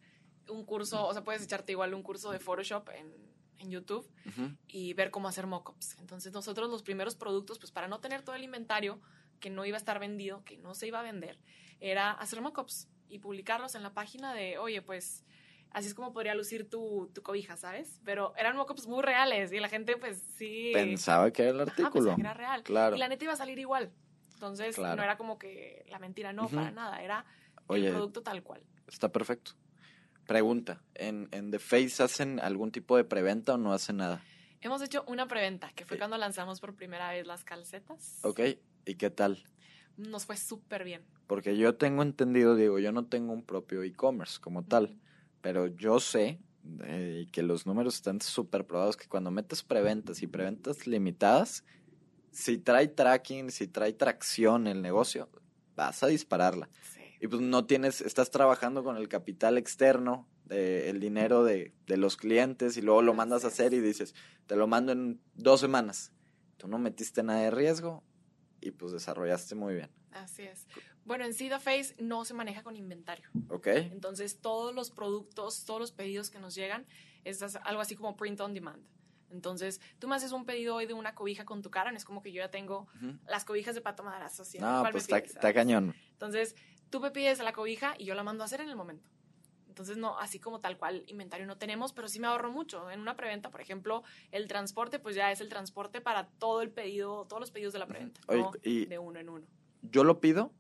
un 0.48 0.64
curso, 0.64 1.06
o 1.06 1.12
sea, 1.12 1.22
puedes 1.24 1.42
echarte 1.42 1.72
igual 1.72 1.94
un 1.94 2.02
curso 2.02 2.30
de 2.30 2.38
Photoshop 2.40 2.88
en, 2.90 3.12
en 3.58 3.70
YouTube 3.70 4.08
Ujú. 4.26 4.56
y 4.66 4.94
ver 4.94 5.10
cómo 5.10 5.28
hacer 5.28 5.46
mockups. 5.46 5.98
Entonces, 5.98 6.32
nosotros 6.32 6.70
los 6.70 6.82
primeros 6.82 7.14
productos, 7.14 7.58
pues 7.58 7.70
para 7.72 7.88
no 7.88 8.00
tener 8.00 8.22
todo 8.22 8.34
el 8.36 8.42
inventario, 8.44 9.00
que 9.38 9.50
no 9.50 9.64
iba 9.64 9.76
a 9.76 9.78
estar 9.78 9.98
vendido, 9.98 10.44
que 10.44 10.58
no 10.58 10.74
se 10.74 10.86
iba 10.86 11.00
a 11.00 11.02
vender, 11.02 11.38
era 11.80 12.10
hacer 12.12 12.40
mockups 12.40 12.88
y 13.08 13.18
publicarlos 13.20 13.74
en 13.74 13.82
la 13.82 13.94
página 13.94 14.34
de, 14.34 14.58
oye, 14.58 14.82
pues 14.82 15.24
así 15.70 15.86
es 15.88 15.94
como 15.94 16.12
podría 16.12 16.34
lucir 16.34 16.68
tu, 16.68 17.10
tu 17.14 17.22
cobija, 17.22 17.56
¿sabes? 17.56 18.00
Pero 18.04 18.34
eran 18.36 18.56
mockups 18.56 18.86
muy 18.86 19.02
reales 19.02 19.52
y 19.52 19.60
la 19.60 19.68
gente 19.68 19.96
pues 19.96 20.20
sí... 20.36 20.72
Pensaba 20.74 21.30
que 21.30 21.42
era 21.42 21.50
el 21.52 21.60
Ajá, 21.60 21.70
artículo. 21.70 21.92
pensaba 21.92 22.16
que 22.16 22.20
era 22.22 22.34
real. 22.34 22.62
Claro. 22.64 22.96
Y 22.96 22.98
la 22.98 23.08
neta 23.08 23.24
iba 23.24 23.32
a 23.32 23.36
salir 23.36 23.58
igual. 23.58 23.92
Entonces 24.40 24.74
Claro. 24.76 24.96
no 24.96 25.02
era 25.02 25.18
como 25.18 25.38
que 25.38 25.84
la 25.90 25.98
mentira, 25.98 26.32
no, 26.32 26.48
para 26.48 26.70
nada, 26.70 27.02
era 27.02 27.26
Oye, 27.66 27.88
el 27.88 27.92
producto 27.92 28.22
tal 28.22 28.42
cual. 28.42 28.62
está 28.86 29.12
perfecto. 29.12 29.52
Pregunta, 30.26 30.82
¿en, 30.94 31.28
¿en 31.30 31.50
The 31.50 31.58
Face 31.58 32.02
hacen 32.02 32.40
algún 32.40 32.72
tipo 32.72 32.96
de 32.96 33.04
preventa 33.04 33.54
o 33.54 33.58
no 33.58 33.74
hacen 33.74 33.98
nada? 33.98 34.22
Hemos 34.62 34.80
hecho 34.80 35.04
una 35.06 35.28
preventa, 35.28 35.70
que 35.74 35.84
fue 35.84 35.96
Sí. 35.96 35.98
cuando 35.98 36.16
lanzamos 36.16 36.58
por 36.58 36.74
primera 36.74 37.10
vez 37.10 37.26
las 37.26 37.44
calcetas. 37.44 38.18
¿Ok? 38.24 38.40
¿Y 38.86 38.94
qué 38.94 39.10
tal? 39.10 39.44
Nos 39.98 40.24
fue 40.24 40.38
súper 40.38 40.84
bien. 40.84 41.04
Porque 41.26 41.58
yo 41.58 41.74
tengo 41.76 42.02
entendido, 42.02 42.56
digo, 42.56 42.78
yo 42.78 42.92
no 42.92 43.04
tengo 43.04 43.34
un 43.34 43.42
propio 43.44 43.82
e-commerce 43.82 44.40
como 44.40 44.64
tal, 44.64 44.98
pero 45.42 45.66
yo 45.66 46.00
sé 46.00 46.40
eh, 46.84 47.26
que 47.30 47.42
los 47.42 47.66
números 47.66 47.96
están 47.96 48.22
súper 48.22 48.66
probados 48.66 48.96
que 48.96 49.06
cuando 49.06 49.30
metes 49.30 49.62
preventas 49.62 50.22
y 50.22 50.26
preventas 50.26 50.86
limitadas, 50.86 51.62
si 52.32 52.58
trae 52.58 52.88
tracking, 52.88 53.50
si 53.50 53.66
trae 53.66 53.92
tracción 53.92 54.66
el 54.66 54.82
negocio, 54.82 55.28
vas 55.74 56.02
a 56.02 56.06
dispararla. 56.06 56.68
Sí. 56.82 57.00
Y 57.20 57.28
pues 57.28 57.42
no 57.42 57.66
tienes, 57.66 58.00
estás 58.00 58.30
trabajando 58.30 58.82
con 58.84 58.96
el 58.96 59.08
capital 59.08 59.58
externo, 59.58 60.28
el 60.48 60.98
dinero 60.98 61.44
de, 61.44 61.72
de 61.86 61.96
los 61.96 62.16
clientes 62.16 62.76
y 62.76 62.82
luego 62.82 63.02
lo 63.02 63.14
mandas 63.14 63.44
a 63.44 63.48
hacer 63.48 63.72
y 63.72 63.80
dices, 63.80 64.14
te 64.46 64.56
lo 64.56 64.66
mando 64.66 64.90
en 64.92 65.20
dos 65.34 65.60
semanas. 65.60 66.12
Tú 66.56 66.66
no 66.66 66.78
metiste 66.78 67.22
nada 67.22 67.40
de 67.42 67.50
riesgo 67.50 68.02
y 68.60 68.72
pues 68.72 68.92
desarrollaste 68.92 69.54
muy 69.54 69.74
bien. 69.74 69.90
Así 70.12 70.42
es. 70.42 70.66
Bueno, 71.04 71.24
en 71.24 71.34
Sida 71.34 71.60
Face 71.60 71.94
no 71.98 72.24
se 72.24 72.34
maneja 72.34 72.62
con 72.62 72.76
inventario. 72.76 73.28
¿Ok? 73.48 73.68
Entonces, 73.68 74.40
todos 74.40 74.74
los 74.74 74.90
productos, 74.90 75.64
todos 75.64 75.80
los 75.80 75.92
pedidos 75.92 76.30
que 76.30 76.38
nos 76.38 76.54
llegan, 76.54 76.86
es 77.24 77.42
algo 77.42 77.80
así 77.80 77.96
como 77.96 78.16
print 78.16 78.40
on 78.40 78.54
demand. 78.54 78.84
Entonces, 79.30 79.80
tú 79.98 80.08
me 80.08 80.16
haces 80.16 80.32
un 80.32 80.44
pedido 80.44 80.74
hoy 80.76 80.86
de 80.86 80.94
una 80.94 81.14
cobija 81.14 81.44
con 81.44 81.62
tu 81.62 81.70
cara, 81.70 81.90
no 81.90 81.96
es 81.96 82.04
como 82.04 82.22
que 82.22 82.32
yo 82.32 82.42
ya 82.42 82.50
tengo 82.50 82.88
Ujú. 82.96 83.18
las 83.26 83.44
cobijas 83.44 83.74
de 83.74 83.80
Pato 83.80 84.02
Madrazo. 84.02 84.44
¿sí? 84.44 84.58
No, 84.58 84.80
¿Cuál 84.80 84.92
me 84.94 85.00
pues 85.00 85.08
está, 85.08 85.52
cañón. 85.54 85.94
Entonces, 86.12 86.54
tú 86.90 87.00
me 87.00 87.10
pides 87.10 87.38
la 87.38 87.52
cobija 87.52 87.94
y 87.98 88.04
yo 88.04 88.14
la 88.14 88.22
mando 88.22 88.42
a 88.42 88.46
hacer 88.46 88.60
en 88.60 88.68
el 88.68 88.76
momento. 88.76 89.08
Entonces, 89.68 89.96
no, 89.96 90.18
así 90.18 90.40
como 90.40 90.60
tal 90.60 90.76
cual 90.76 91.04
inventario 91.06 91.46
no 91.46 91.56
tenemos, 91.56 91.92
pero 91.92 92.08
sí 92.08 92.18
me 92.18 92.26
ahorro 92.26 92.50
mucho. 92.50 92.90
En 92.90 93.00
una 93.00 93.16
preventa, 93.16 93.50
por 93.50 93.60
ejemplo, 93.60 94.02
el 94.32 94.48
transporte, 94.48 94.98
pues 94.98 95.14
ya 95.14 95.30
es 95.30 95.40
el 95.40 95.48
transporte 95.48 96.00
para 96.00 96.26
todo 96.38 96.60
el 96.60 96.70
pedido, 96.70 97.24
todos 97.26 97.38
los 97.40 97.50
pedidos 97.52 97.72
de 97.72 97.78
la 97.78 97.86
preventa, 97.86 98.20
Oye, 98.26 98.42
no 98.42 98.50
y- 98.64 98.86
de 98.86 98.98
uno 98.98 99.20
en 99.20 99.28
uno. 99.28 99.46
Yo 99.82 100.02
lo 100.02 100.20
pido 100.20 100.52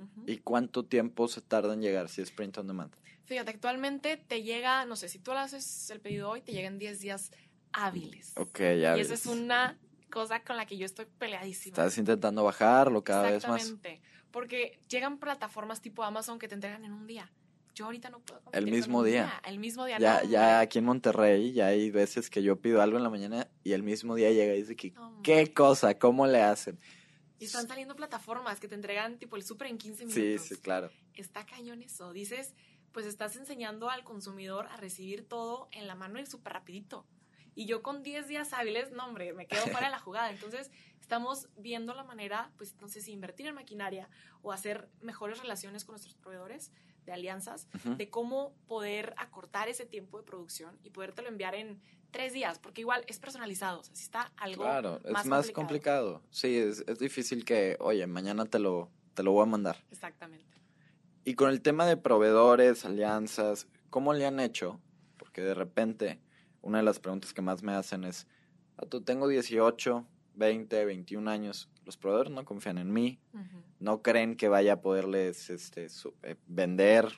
Ujú. 0.00 0.24
y 0.26 0.38
cuánto 0.38 0.84
tiempo 0.84 1.28
se 1.28 1.40
tarda 1.40 1.74
en 1.74 1.80
llegar 1.80 2.08
si 2.08 2.22
es 2.22 2.32
print 2.32 2.58
on 2.58 2.66
demand. 2.66 2.94
Fíjate, 3.24 3.50
actualmente 3.50 4.16
te 4.16 4.42
llega, 4.42 4.84
no 4.84 4.94
sé, 4.96 5.08
si 5.08 5.18
tú 5.20 5.32
haces 5.32 5.88
el 5.90 6.00
pedido 6.00 6.28
hoy, 6.30 6.42
te 6.42 6.52
llegan 6.52 6.78
10 6.78 7.00
días 7.00 7.30
hábiles. 7.76 8.32
Ok, 8.36 8.58
ya 8.58 8.96
y 8.96 9.00
esa 9.00 9.10
ves. 9.10 9.20
es 9.20 9.26
una 9.26 9.78
cosa 10.10 10.42
con 10.42 10.56
la 10.56 10.66
que 10.66 10.76
yo 10.76 10.86
estoy 10.86 11.06
peleadísima. 11.18 11.72
Estás 11.74 11.98
intentando 11.98 12.42
bajarlo 12.44 13.04
cada 13.04 13.30
vez 13.30 13.46
más. 13.46 13.62
Exactamente. 13.62 14.02
Porque 14.30 14.78
llegan 14.88 15.18
plataformas 15.18 15.80
tipo 15.80 16.02
Amazon 16.02 16.38
que 16.38 16.48
te 16.48 16.54
entregan 16.54 16.84
en 16.84 16.92
un 16.92 17.06
día. 17.06 17.30
Yo 17.74 17.84
ahorita 17.84 18.08
no 18.08 18.20
puedo. 18.20 18.40
El 18.52 18.66
mismo 18.66 19.02
día. 19.02 19.40
El 19.44 19.58
mismo 19.58 19.84
día. 19.84 19.98
Ya, 19.98 20.22
no, 20.22 20.30
ya 20.30 20.60
aquí 20.60 20.78
en 20.78 20.86
Monterrey 20.86 21.52
ya 21.52 21.66
hay 21.66 21.90
veces 21.90 22.30
que 22.30 22.42
yo 22.42 22.58
pido 22.58 22.80
algo 22.80 22.96
en 22.96 23.02
la 23.02 23.10
mañana 23.10 23.48
y 23.64 23.72
el 23.72 23.82
mismo 23.82 24.14
día 24.14 24.30
llega 24.32 24.54
y 24.54 24.58
dice 24.62 24.76
que 24.76 24.94
qué 25.22 25.52
cosa, 25.52 25.98
cómo 25.98 26.26
le 26.26 26.40
hacen. 26.42 26.78
Y 27.38 27.44
están 27.44 27.68
saliendo 27.68 27.94
plataformas 27.94 28.60
que 28.60 28.68
te 28.68 28.74
entregan 28.74 29.18
tipo 29.18 29.36
el 29.36 29.42
súper 29.42 29.66
en 29.68 29.76
15 29.76 30.08
Sí, 30.08 30.20
minutos. 30.20 30.46
sí, 30.46 30.56
claro. 30.56 30.90
Está 31.12 31.44
cañón 31.44 31.82
eso. 31.82 32.14
Dices, 32.14 32.54
pues 32.92 33.04
estás 33.04 33.36
enseñando 33.36 33.90
al 33.90 34.04
consumidor 34.04 34.66
a 34.68 34.78
recibir 34.78 35.28
todo 35.28 35.68
en 35.72 35.86
la 35.86 35.94
mano 35.94 36.18
y 36.18 36.24
súper 36.24 36.54
rapidito. 36.54 37.04
Y 37.56 37.66
yo 37.66 37.82
con 37.82 38.04
10 38.04 38.28
días 38.28 38.52
hábiles, 38.52 38.92
no 38.92 39.06
hombre, 39.06 39.32
me 39.32 39.46
quedo 39.48 39.62
fuera 39.62 39.86
de 39.86 39.90
la 39.90 39.98
jugada. 39.98 40.30
Entonces, 40.30 40.70
estamos 41.00 41.48
viendo 41.56 41.94
la 41.94 42.04
manera, 42.04 42.52
pues 42.58 42.76
si 42.88 43.12
invertir 43.12 43.46
en 43.46 43.54
maquinaria 43.54 44.08
o 44.42 44.52
hacer 44.52 44.88
mejores 45.00 45.40
relaciones 45.40 45.84
con 45.84 45.94
nuestros 45.94 46.14
proveedores 46.14 46.70
de 47.06 47.12
alianzas, 47.12 47.68
de 47.84 48.10
cómo 48.10 48.54
poder 48.66 49.14
acortar 49.16 49.68
ese 49.68 49.86
tiempo 49.86 50.18
de 50.18 50.24
producción 50.24 50.78
y 50.82 50.90
podértelo 50.90 51.28
enviar 51.28 51.54
en 51.54 51.80
tres 52.10 52.32
días, 52.32 52.58
porque 52.58 52.82
igual 52.82 53.04
es 53.06 53.18
personalizado, 53.18 53.80
o 53.80 53.84
sea, 53.84 53.94
si 53.94 54.02
está 54.02 54.32
algo 54.36 54.62
Claro, 54.64 55.00
es 55.04 55.12
más 55.12 55.26
más 55.26 55.50
complicado. 55.50 56.14
complicado. 56.14 56.22
Sí, 56.30 56.56
es, 56.58 56.84
es 56.86 56.98
difícil 56.98 57.44
que, 57.44 57.76
oye, 57.80 58.06
mañana 58.06 58.44
te 58.46 58.58
lo, 58.58 58.90
te 59.14 59.22
lo 59.22 59.32
voy 59.32 59.44
a 59.44 59.46
mandar. 59.46 59.82
Exactamente. 59.90 60.56
Y 61.24 61.34
con 61.34 61.50
el 61.50 61.62
tema 61.62 61.86
de 61.86 61.96
proveedores, 61.96 62.84
alianzas, 62.84 63.66
¿cómo 63.90 64.12
le 64.12 64.26
han 64.26 64.40
hecho? 64.40 64.80
Porque 65.16 65.42
de 65.42 65.54
repente, 65.54 66.20
una 66.66 66.78
de 66.78 66.84
las 66.84 66.98
preguntas 66.98 67.32
que 67.32 67.42
más 67.42 67.62
me 67.62 67.72
hacen 67.72 68.04
es, 68.04 68.26
tú 68.88 69.00
tengo 69.02 69.28
18, 69.28 70.06
20, 70.34 70.84
21 70.84 71.28
años, 71.28 71.70
los 71.84 71.96
proveedores 71.96 72.32
no 72.32 72.44
confían 72.44 72.78
en 72.78 72.92
mí, 72.92 73.20
no 73.78 74.02
creen 74.02 74.36
que 74.36 74.48
vaya 74.48 74.74
a 74.74 74.80
poderles 74.80 75.48
este, 75.50 75.88
su- 75.88 76.14
eh, 76.22 76.36
vender, 76.46 77.08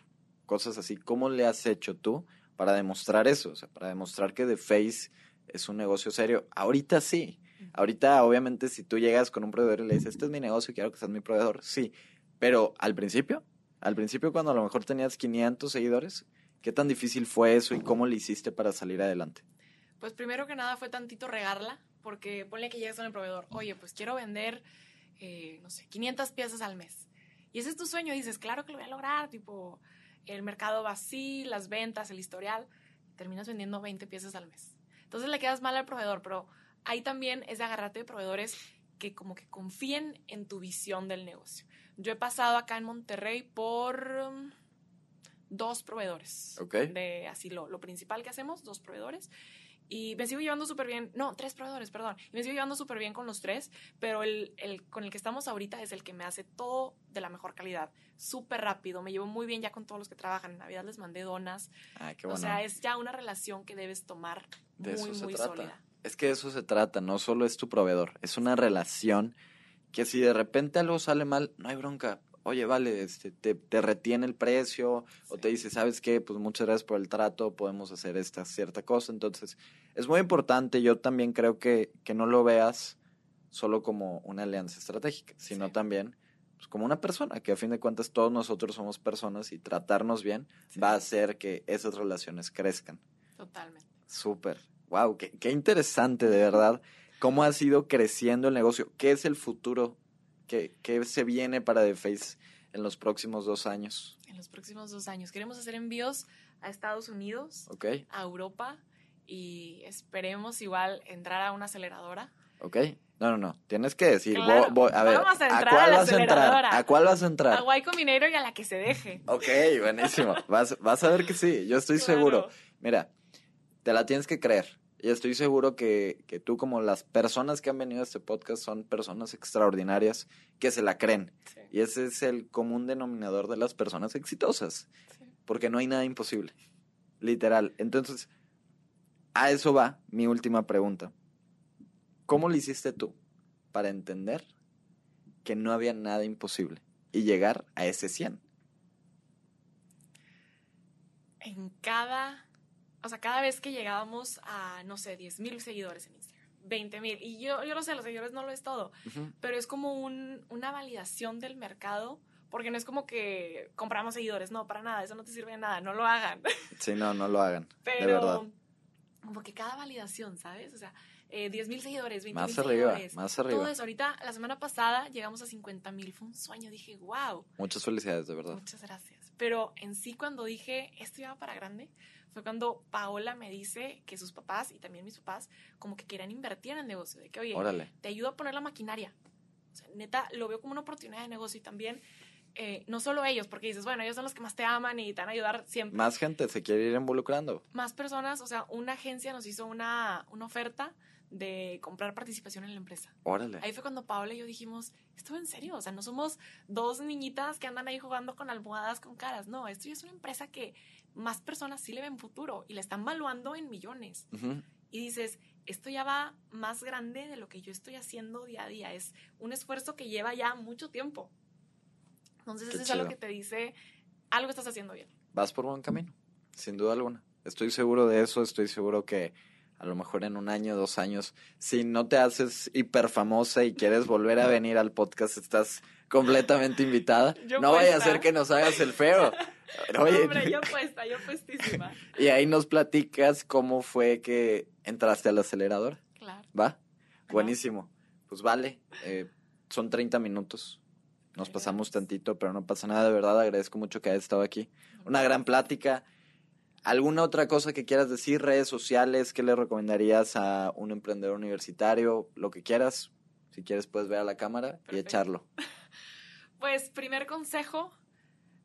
cosas 0.46 0.76
así. 0.78 0.96
¿Cómo 0.96 1.28
le 1.30 1.46
has 1.46 1.64
hecho 1.66 1.96
tú 1.96 2.26
para 2.56 2.72
demostrar 2.72 3.26
eso? 3.28 3.50
O 3.50 3.56
sea, 3.56 3.68
para 3.68 3.88
demostrar 3.88 4.34
que 4.34 4.44
The 4.46 4.56
Face 4.56 5.11
es 5.46 5.68
un 5.68 5.76
negocio 5.76 6.11
serio. 6.11 6.46
Ahorita 6.54 7.00
sí. 7.00 7.40
Ahorita, 7.72 8.22
obviamente, 8.24 8.68
si 8.68 8.82
tú 8.84 8.98
llegas 8.98 9.30
con 9.30 9.44
un 9.44 9.50
proveedor 9.50 9.80
y 9.80 9.88
le 9.88 9.94
dices, 9.94 10.11
este 10.14 10.24
es 10.26 10.30
mi 10.30 10.40
negocio, 10.40 10.74
quiero 10.74 10.90
que 10.90 10.98
seas 10.98 11.11
mi 11.11 11.20
proveedor, 11.20 11.61
sí. 11.62 11.92
Pero 12.38 12.74
al 12.78 12.94
principio, 12.94 13.44
al 13.80 13.94
principio 13.94 14.32
cuando 14.32 14.50
a 14.52 14.54
lo 14.54 14.62
mejor 14.62 14.84
tenías 14.84 15.16
500 15.16 15.72
seguidores, 15.72 16.26
¿qué 16.62 16.72
tan 16.72 16.88
difícil 16.88 17.26
fue 17.26 17.56
eso 17.56 17.74
y 17.74 17.80
cómo 17.80 18.06
le 18.06 18.16
hiciste 18.16 18.52
para 18.52 18.72
salir 18.72 19.02
adelante? 19.02 19.42
Pues 20.00 20.12
primero 20.12 20.46
que 20.46 20.54
nada 20.54 20.76
fue 20.76 20.88
tantito 20.88 21.26
regarla, 21.28 21.78
porque 22.02 22.46
ponle 22.46 22.70
que 22.70 22.78
llegas 22.78 22.96
con 22.96 23.06
el 23.06 23.12
proveedor, 23.12 23.46
oye, 23.50 23.74
pues 23.74 23.92
quiero 23.92 24.14
vender, 24.14 24.62
eh, 25.20 25.58
no 25.62 25.70
sé, 25.70 25.86
500 25.88 26.30
piezas 26.32 26.60
al 26.60 26.76
mes. 26.76 27.08
Y 27.52 27.58
ese 27.58 27.70
es 27.70 27.76
tu 27.76 27.86
sueño, 27.86 28.14
dices, 28.14 28.38
claro 28.38 28.64
que 28.64 28.72
lo 28.72 28.78
voy 28.78 28.86
a 28.86 28.90
lograr, 28.90 29.28
tipo, 29.28 29.80
el 30.26 30.42
mercado 30.42 30.82
va 30.82 30.92
así, 30.92 31.44
las 31.44 31.68
ventas, 31.68 32.10
el 32.10 32.18
historial, 32.18 32.66
terminas 33.16 33.48
vendiendo 33.48 33.80
20 33.80 34.06
piezas 34.06 34.34
al 34.34 34.46
mes. 34.46 34.76
Entonces 35.04 35.28
le 35.28 35.38
quedas 35.38 35.62
mal 35.62 35.76
al 35.76 35.86
proveedor, 35.86 36.22
pero 36.22 36.46
ahí 36.84 37.00
también 37.00 37.44
es 37.48 37.58
de 37.58 37.64
agarrarte 37.64 38.00
de 38.00 38.04
proveedores 38.04 38.56
que 38.98 39.14
como 39.14 39.34
que 39.34 39.48
confíen 39.48 40.22
en 40.28 40.46
tu 40.46 40.60
visión 40.60 41.08
del 41.08 41.24
negocio. 41.24 41.66
Yo 41.96 42.12
he 42.12 42.16
pasado 42.16 42.56
acá 42.56 42.76
en 42.76 42.84
Monterrey 42.84 43.42
por 43.42 44.28
um, 44.28 44.50
dos 45.50 45.82
proveedores. 45.82 46.58
De 46.70 47.26
así 47.28 47.50
lo, 47.50 47.68
lo 47.68 47.80
principal 47.80 48.22
que 48.22 48.30
hacemos, 48.30 48.62
dos 48.64 48.78
proveedores. 48.80 49.30
Y 49.90 50.16
me 50.16 50.26
sigo 50.26 50.42
llevando 50.42 50.66
súper 50.66 50.87
bien, 50.87 51.11
no, 51.14 51.34
tres 51.34 51.54
proveedores, 51.54 51.90
perdón. 51.90 52.14
Y 52.30 52.37
me 52.37 52.42
sigo 52.42 52.52
llevando 52.52 52.76
súper 52.76 52.98
bien 52.98 53.14
con 53.14 53.24
los 53.26 53.40
tres, 53.40 53.70
pero 53.98 54.22
el, 54.22 54.52
el 54.58 54.82
con 54.90 55.02
el 55.04 55.11
que 55.11 55.16
estamos 55.16 55.48
ahorita 55.48 55.80
es 55.80 55.92
el 55.92 56.02
que 56.04 56.12
me 56.12 56.24
hace 56.24 56.44
todo 56.44 56.94
de 57.11 57.22
la 57.22 57.30
mejor 57.30 57.54
calidad, 57.54 57.90
súper 58.18 58.61
rápido. 58.61 59.00
Me 59.00 59.12
llevo 59.12 59.24
muy 59.26 59.46
bien 59.46 59.62
ya 59.62 59.72
con 59.72 59.87
todos 59.87 59.98
los 59.98 60.08
que 60.11 60.14
trabajan. 60.14 60.52
En 60.52 60.58
Navidad 60.58 60.84
les 60.84 60.98
mandé 60.98 61.22
donas. 61.22 61.70
Ah, 61.98 62.12
qué 62.14 62.26
O 62.26 62.30
bueno. 62.30 62.40
sea, 62.42 62.62
es 62.62 62.82
ya 62.82 62.98
una 62.98 63.12
relación 63.12 63.64
que 63.64 63.74
debes 63.76 64.04
tomar 64.04 64.46
De 64.76 64.92
muy, 64.96 65.11
eso 65.11 65.14
se 65.14 65.24
muy 65.24 65.34
trata. 65.34 65.54
sólida. 65.56 65.80
Es 66.02 66.16
que 66.16 66.26
de 66.26 66.32
eso 66.32 66.50
se 66.50 66.62
trata, 66.62 67.00
no 67.00 67.18
solo 67.18 67.46
es 67.46 67.56
tu 67.56 67.70
proveedor, 67.70 68.12
es 68.20 68.37
una 68.37 68.56
relación 68.56 69.37
que 69.90 70.04
si 70.04 70.20
de 70.20 70.34
repente 70.34 70.78
algo 70.78 70.98
sale 70.98 71.24
mal, 71.24 71.54
no 71.56 71.70
hay 71.70 71.76
bronca. 71.76 72.20
Oye, 72.44 72.64
vale, 72.64 73.03
este, 73.03 73.31
te, 73.31 73.55
te 73.55 73.83
retiene 73.83 74.24
el 74.27 74.35
precio 74.35 75.05
o 75.29 75.37
te 75.38 75.48
dice, 75.48 75.68
¿sabes 75.70 76.01
qué? 76.01 76.20
Pues 76.20 76.38
muchas 76.38 76.66
gracias 76.66 76.85
por 76.85 76.98
el 76.98 77.09
trato, 77.09 77.55
podemos 77.55 77.92
hacer 77.92 78.16
esta 78.16 78.44
cierta 78.44 78.83
cosa. 78.83 79.12
Entonces, 79.12 79.59
es 79.94 80.09
muy 80.09 80.20
importante, 80.20 80.81
yo 80.81 80.98
también 80.98 81.33
creo 81.33 81.59
que, 81.59 81.92
que 82.05 82.14
no 82.14 82.27
lo 82.27 82.44
veas 82.44 82.96
solo 83.51 83.83
como 83.83 84.18
una 84.20 84.44
alianza 84.44 84.79
estratégica, 84.79 85.35
sino 85.37 85.66
Sí. 85.66 85.72
también 85.72 86.16
pues, 86.57 86.68
como 86.68 86.85
una 86.85 87.01
persona, 87.01 87.40
que 87.40 87.53
a 87.53 87.57
fin 87.57 87.70
de 87.70 87.79
cuentas 87.81 88.11
todos 88.11 88.33
nosotros 88.33 88.74
somos 88.74 88.98
personas 88.98 89.53
y 89.53 89.59
tratarnos 89.59 90.22
bien 90.22 90.47
Sí. 90.68 90.80
va 90.80 90.93
a 90.93 90.97
hacer 90.97 91.39
que 91.39 91.64
esas 91.66 91.95
relaciones 91.97 92.51
crezcan. 92.51 92.99
Totalmente. 93.36 93.86
Súper. 94.07 94.59
Wow, 94.89 95.16
qué, 95.18 95.30
qué 95.39 95.51
interesante, 95.51 96.26
de 96.28 96.39
verdad. 96.51 96.80
¿Cómo 97.20 97.43
ha 97.43 97.51
ido 97.61 97.89
creciendo 97.89 98.49
el 98.49 98.55
negocio? 98.55 98.91
¿Qué 98.97 99.11
es 99.11 99.24
el 99.24 99.36
futuro? 99.36 99.97
¿Qué, 100.49 100.74
qué 100.82 101.05
se 101.05 101.22
viene 101.24 101.61
para 101.61 101.84
The 101.84 101.94
Face 101.94 102.36
en 102.72 102.82
los 102.82 102.96
próximos 102.96 103.44
dos 103.46 103.66
años? 103.66 104.18
En 104.26 104.36
los 104.36 104.49
próximos 104.49 104.90
dos 104.90 105.07
años 105.07 105.30
queremos 105.30 105.59
hacer 105.59 105.74
envíos 105.76 106.26
a 106.61 106.70
Estados 106.70 107.09
Unidos, 107.09 107.66
¿Ok? 107.70 107.86
a 108.09 108.22
Europa 108.22 108.76
y 109.26 109.82
esperemos 109.84 110.61
igual 110.62 111.03
entrar 111.07 111.42
a 111.42 111.53
una 111.53 111.66
aceleradora. 111.66 112.32
¿Ok? 112.61 112.76
No, 113.20 113.30
no, 113.32 113.36
no. 113.36 113.61
Tienes 113.66 113.94
que 113.94 114.07
decir. 114.07 114.34
Claro, 114.34 114.66
a 114.92 115.03
ver, 115.05 115.18
vamos 115.18 115.40
a 115.40 115.49
entrar 115.49 115.68
cuál 115.74 115.84
a 115.84 115.90
la 115.90 115.96
vas 115.99 116.09
a 116.12 116.16
entrar? 116.20 116.38
aceleradora. 116.38 116.76
¿A 116.78 116.84
cuál 116.86 117.05
vas 117.05 117.22
a 117.22 117.26
A 117.26 117.28
entrar? 117.28 117.62
Guay 117.62 117.82
Combinator 117.82 118.30
y 118.30 118.34
a 118.34 118.40
la 118.42 118.55
que 118.55 118.64
se 118.64 118.76
deje. 118.76 119.20
Ok, 119.26 119.44
buenísimo. 119.80 120.34
Vas, 120.49 120.76
vas 120.80 121.03
a 121.05 121.11
ver 121.11 121.26
que 121.26 121.34
sí. 121.34 121.66
Yo 121.66 121.78
estoy 121.78 121.99
Claro. 121.99 122.14
seguro. 122.14 122.49
Mira, 122.80 123.11
te 123.82 123.92
la 123.92 124.07
tienes 124.07 124.26
que 124.26 124.38
creer. 124.40 124.78
Y 125.01 125.11
estoy 125.11 125.34
seguro 125.34 125.76
que, 125.76 126.24
que 126.26 126.40
tú, 126.40 126.57
como 126.57 126.80
las 126.80 127.05
personas 127.05 127.61
que 127.61 127.70
han 127.70 127.78
venido 127.78 128.01
a 128.01 128.05
este 128.05 128.18
podcast, 128.18 128.62
son 128.62 128.82
personas 128.82 129.32
extraordinarias 129.32 130.28
que 130.59 130.70
se 130.70 130.82
la 130.82 130.99
creen. 130.99 131.30
Sí, 131.46 131.61
Y 131.70 131.80
ese 131.80 132.07
es 132.07 132.22
el 132.22 132.49
común 132.49 132.86
denominador 132.86 133.49
de 133.49 133.57
las 133.57 133.74
personas 133.74 134.16
exitosas, 134.16 134.88
sí. 135.16 135.24
porque 135.44 135.70
no 135.70 135.78
hay 135.78 135.86
nada 135.86 136.05
imposible. 136.05 136.53
Literal. 137.20 137.74
Entonces, 137.78 138.28
a 139.34 139.53
eso 139.53 139.72
va 139.72 140.01
mi 140.11 140.26
última 140.26 140.66
pregunta. 140.66 141.12
¿Cómo 142.26 142.49
lo 142.49 142.57
hiciste 142.57 142.92
tú 142.92 143.14
para 143.70 143.88
entender 143.88 144.44
que 145.44 145.55
no 145.55 145.72
había 145.72 145.94
nada 145.94 146.24
imposible 146.24 146.82
y 147.12 147.22
llegar 147.22 147.64
a 147.76 147.86
ese 147.86 148.09
100? 148.09 148.40
En 151.40 151.70
cada, 151.80 152.47
o 153.09 153.11
sea, 153.11 153.20
cada 153.20 153.40
vez 153.40 153.62
que 153.62 153.72
llegábamos 153.72 154.38
a, 154.42 154.82
no 154.84 154.98
sé, 154.98 155.16
10 155.16 155.40
mil 155.40 155.62
seguidores 155.62 156.06
en 156.09 156.14
Instagram, 156.14 156.46
20 156.64 157.00
mil, 157.00 157.18
y 157.22 157.40
yo, 157.40 157.64
yo 157.64 157.74
lo 157.74 157.82
sé, 157.82 157.94
los 157.94 158.04
seguidores 158.04 158.32
no 158.32 158.42
lo 158.42 158.50
es 158.50 158.62
todo, 158.62 158.92
pero 159.40 159.56
es 159.56 159.66
como 159.66 159.94
un, 159.94 160.44
una 160.50 160.70
validación 160.72 161.40
del 161.40 161.56
mercado, 161.56 162.20
porque 162.50 162.70
no 162.70 162.76
es 162.76 162.84
como 162.84 163.06
que 163.06 163.70
compramos 163.76 164.12
seguidores, 164.12 164.50
no, 164.50 164.66
para 164.66 164.82
nada, 164.82 165.02
eso 165.02 165.14
no 165.14 165.24
te 165.24 165.32
sirve 165.32 165.52
de 165.52 165.56
nada, 165.56 165.80
no 165.80 165.94
lo 165.94 166.04
hagan. 166.04 166.42
Sí, 166.78 166.92
no, 166.92 167.14
no 167.14 167.28
lo 167.28 167.40
hagan. 167.40 167.66
Pero, 167.82 168.06
de 168.06 168.12
verdad. 168.12 168.42
como 169.22 169.42
que 169.42 169.54
cada 169.54 169.74
validación, 169.76 170.36
¿sabes? 170.36 170.74
O 170.74 170.76
sea, 170.76 170.92
eh, 171.31 171.51
10 171.51 171.68
mil 171.68 171.81
seguidores, 171.83 172.24
20 172.24 172.41
Más 172.41 172.51
mil 172.51 172.59
arriba, 172.61 172.91
seguidores. 172.93 173.14
más 173.14 173.39
arriba. 173.39 173.59
Todo 173.61 173.68
eso, 173.68 173.83
ahorita, 173.83 174.16
la 174.24 174.33
semana 174.33 174.59
pasada 174.59 175.09
llegamos 175.09 175.43
a 175.43 175.47
50 175.47 175.93
mil, 175.93 176.12
fue 176.12 176.26
un 176.29 176.35
sueño, 176.35 176.70
dije, 176.70 176.97
wow, 176.97 177.45
Muchas 177.59 177.85
felicidades, 177.85 178.26
de 178.26 178.35
verdad. 178.35 178.55
muchas 178.55 178.83
gracias. 178.83 179.33
Pero 179.37 179.72
en 179.76 179.95
sí, 179.95 180.14
cuando 180.14 180.45
dije, 180.45 180.91
esto 180.99 181.22
va 181.22 181.37
para 181.37 181.55
grande, 181.55 181.89
fue 182.33 182.43
cuando 182.43 182.83
Paola 182.91 183.35
me 183.35 183.51
dice 183.51 184.03
que 184.07 184.16
sus 184.16 184.33
papás 184.33 184.72
y 184.72 184.79
también 184.79 185.05
mis 185.05 185.18
papás, 185.18 185.49
como 185.79 185.97
que 185.97 186.07
querían 186.07 186.31
invertir 186.31 186.72
en 186.72 186.79
el 186.79 186.87
negocio, 186.87 187.20
de 187.20 187.31
que, 187.31 187.41
oye, 187.41 187.55
Órale. 187.55 187.93
te 188.01 188.09
ayudo 188.09 188.29
a 188.29 188.37
poner 188.37 188.55
la 188.55 188.61
maquinaria. 188.61 189.12
O 189.72 189.76
sea, 189.76 189.89
neta, 189.95 190.29
lo 190.33 190.49
veo 190.49 190.61
como 190.61 190.72
una 190.72 190.81
oportunidad 190.81 191.22
de 191.22 191.29
negocio 191.29 191.59
y 191.59 191.62
también, 191.62 192.01
eh, 192.55 192.85
no 192.89 192.99
solo 193.01 193.24
ellos, 193.24 193.47
porque 193.47 193.68
dices, 193.68 193.85
bueno, 193.85 194.03
ellos 194.03 194.16
son 194.16 194.24
los 194.24 194.35
que 194.35 194.41
más 194.41 194.57
te 194.57 194.64
aman 194.64 194.99
y 194.99 195.12
te 195.14 195.20
van 195.22 195.29
a 195.29 195.33
ayudar 195.33 195.64
siempre. 195.68 195.97
Más 195.97 196.16
gente 196.16 196.49
se 196.49 196.62
quiere 196.62 196.85
ir 196.89 196.95
involucrando. 196.95 197.62
Más 197.72 197.93
personas, 197.93 198.41
o 198.41 198.47
sea, 198.47 198.64
una 198.70 198.95
agencia 198.95 199.33
nos 199.33 199.47
hizo 199.47 199.66
una, 199.66 200.26
una 200.31 200.47
oferta 200.47 200.95
de 201.31 201.79
comprar 201.83 202.14
participación 202.14 202.64
en 202.64 202.70
la 202.70 202.76
empresa. 202.76 203.14
Órale. 203.22 203.59
Ahí 203.62 203.72
fue 203.72 203.83
cuando 203.83 204.07
Paola 204.07 204.35
y 204.35 204.39
yo 204.39 204.47
dijimos, 204.47 204.93
esto 205.16 205.37
en 205.37 205.47
serio, 205.47 205.76
o 205.76 205.81
sea, 205.81 205.93
no 205.93 206.03
somos 206.03 206.39
dos 206.66 207.01
niñitas 207.01 207.59
que 207.59 207.66
andan 207.66 207.89
ahí 207.89 207.99
jugando 207.99 208.37
con 208.37 208.51
almohadas 208.51 209.01
con 209.01 209.16
caras, 209.16 209.47
no, 209.49 209.68
esto 209.68 209.89
ya 209.89 209.93
es 209.93 210.03
una 210.03 210.12
empresa 210.12 210.49
que 210.49 210.74
más 211.14 211.41
personas 211.41 211.81
sí 211.81 211.93
le 211.93 212.01
ven 212.01 212.18
futuro 212.18 212.64
y 212.68 212.74
le 212.74 212.81
están 212.81 213.05
valuando 213.05 213.57
en 213.57 213.68
millones. 213.70 214.26
Y 214.91 215.01
dices, 215.01 215.39
esto 215.66 215.91
ya 215.91 216.05
va 216.05 216.35
más 216.51 216.83
grande 216.83 217.29
de 217.29 217.37
lo 217.37 217.49
que 217.49 217.61
yo 217.61 217.72
estoy 217.72 217.95
haciendo 217.97 218.45
día 218.45 218.64
a 218.64 218.68
día, 218.68 218.95
es 218.95 219.12
un 219.39 219.53
esfuerzo 219.53 219.97
que 219.97 220.09
lleva 220.09 220.35
ya 220.35 220.55
mucho 220.55 220.91
tiempo. 220.91 221.31
Entonces, 222.39 222.68
Qué 222.68 222.76
eso 222.76 222.85
es 222.85 222.91
algo 222.91 223.09
que 223.09 223.16
te 223.16 223.29
dice, 223.29 223.74
algo 224.31 224.49
estás 224.49 224.66
haciendo 224.66 224.95
bien. 224.95 225.09
Vas 225.35 225.53
por 225.53 225.66
buen 225.66 225.83
camino, 225.83 226.12
sin 226.55 226.76
duda 226.79 226.95
alguna. 226.95 227.22
Estoy 227.45 227.70
seguro 227.70 228.07
de 228.07 228.22
eso, 228.22 228.43
estoy 228.43 228.68
seguro 228.68 229.05
que 229.05 229.35
a 229.79 229.87
lo 229.87 229.95
mejor 229.95 230.24
en 230.24 230.37
un 230.37 230.49
año, 230.49 230.76
dos 230.76 230.99
años, 230.99 231.35
si 231.59 231.85
no 231.85 232.07
te 232.09 232.16
haces 232.16 232.70
hiper 232.74 233.09
famosa 233.09 233.64
y 233.64 233.74
quieres 233.74 234.07
volver 234.07 234.41
a 234.41 234.47
venir 234.47 234.76
al 234.79 234.91
podcast, 234.93 235.37
estás 235.39 235.83
completamente 236.09 236.83
invitada. 236.83 237.35
Yo 237.47 237.61
no 237.61 237.72
vaya 237.72 237.91
a 237.91 237.93
puesta. 237.97 238.11
ser 238.12 238.20
que 238.20 238.33
nos 238.33 238.51
hagas 238.51 238.81
el 238.81 238.93
feo. 238.93 239.33
Oye, 240.01 240.22
Hombre, 240.22 240.51
yo 240.51 240.61
puesta, 240.70 241.07
yo 241.07 241.16
puestísima. 241.24 241.93
y 242.18 242.29
ahí 242.29 242.47
nos 242.47 242.66
platicas 242.66 243.45
cómo 243.45 243.83
fue 243.83 244.20
que 244.22 244.66
entraste 244.85 245.29
al 245.29 245.39
acelerador. 245.39 245.99
Claro. 246.18 246.43
¿Va? 246.59 246.79
Buenísimo. 247.31 247.89
Pues 248.29 248.43
vale, 248.43 248.81
eh, 249.05 249.26
son 249.68 249.91
30 249.91 250.18
minutos. 250.18 250.81
Nos 251.37 251.51
pasamos 251.51 251.91
tantito, 251.91 252.39
pero 252.39 252.53
no 252.53 252.66
pasa 252.66 252.87
nada, 252.87 253.05
de 253.07 253.12
verdad. 253.12 253.39
Agradezco 253.41 253.79
mucho 253.79 254.03
que 254.03 254.11
hayas 254.11 254.24
estado 254.24 254.43
aquí. 254.43 254.68
Una 255.05 255.22
gran 255.22 255.45
plática. 255.45 256.03
¿Alguna 256.85 257.22
otra 257.22 257.49
cosa 257.49 257.72
que 257.72 257.85
quieras 257.85 258.09
decir? 258.09 258.43
Redes 258.43 258.68
sociales, 258.68 259.33
¿qué 259.33 259.43
le 259.43 259.55
recomendarías 259.55 260.37
a 260.37 260.72
un 260.74 260.91
emprendedor 260.91 261.37
universitario? 261.37 262.31
Lo 262.35 262.51
que 262.51 262.62
quieras. 262.62 263.11
Si 263.51 263.62
quieres, 263.62 263.87
puedes 263.87 264.09
ver 264.09 264.20
a 264.20 264.24
la 264.24 264.37
cámara 264.37 264.81
y 264.91 264.99
echarlo. 264.99 265.47
Pues 266.59 266.91
primer 266.91 267.26
consejo, 267.26 267.93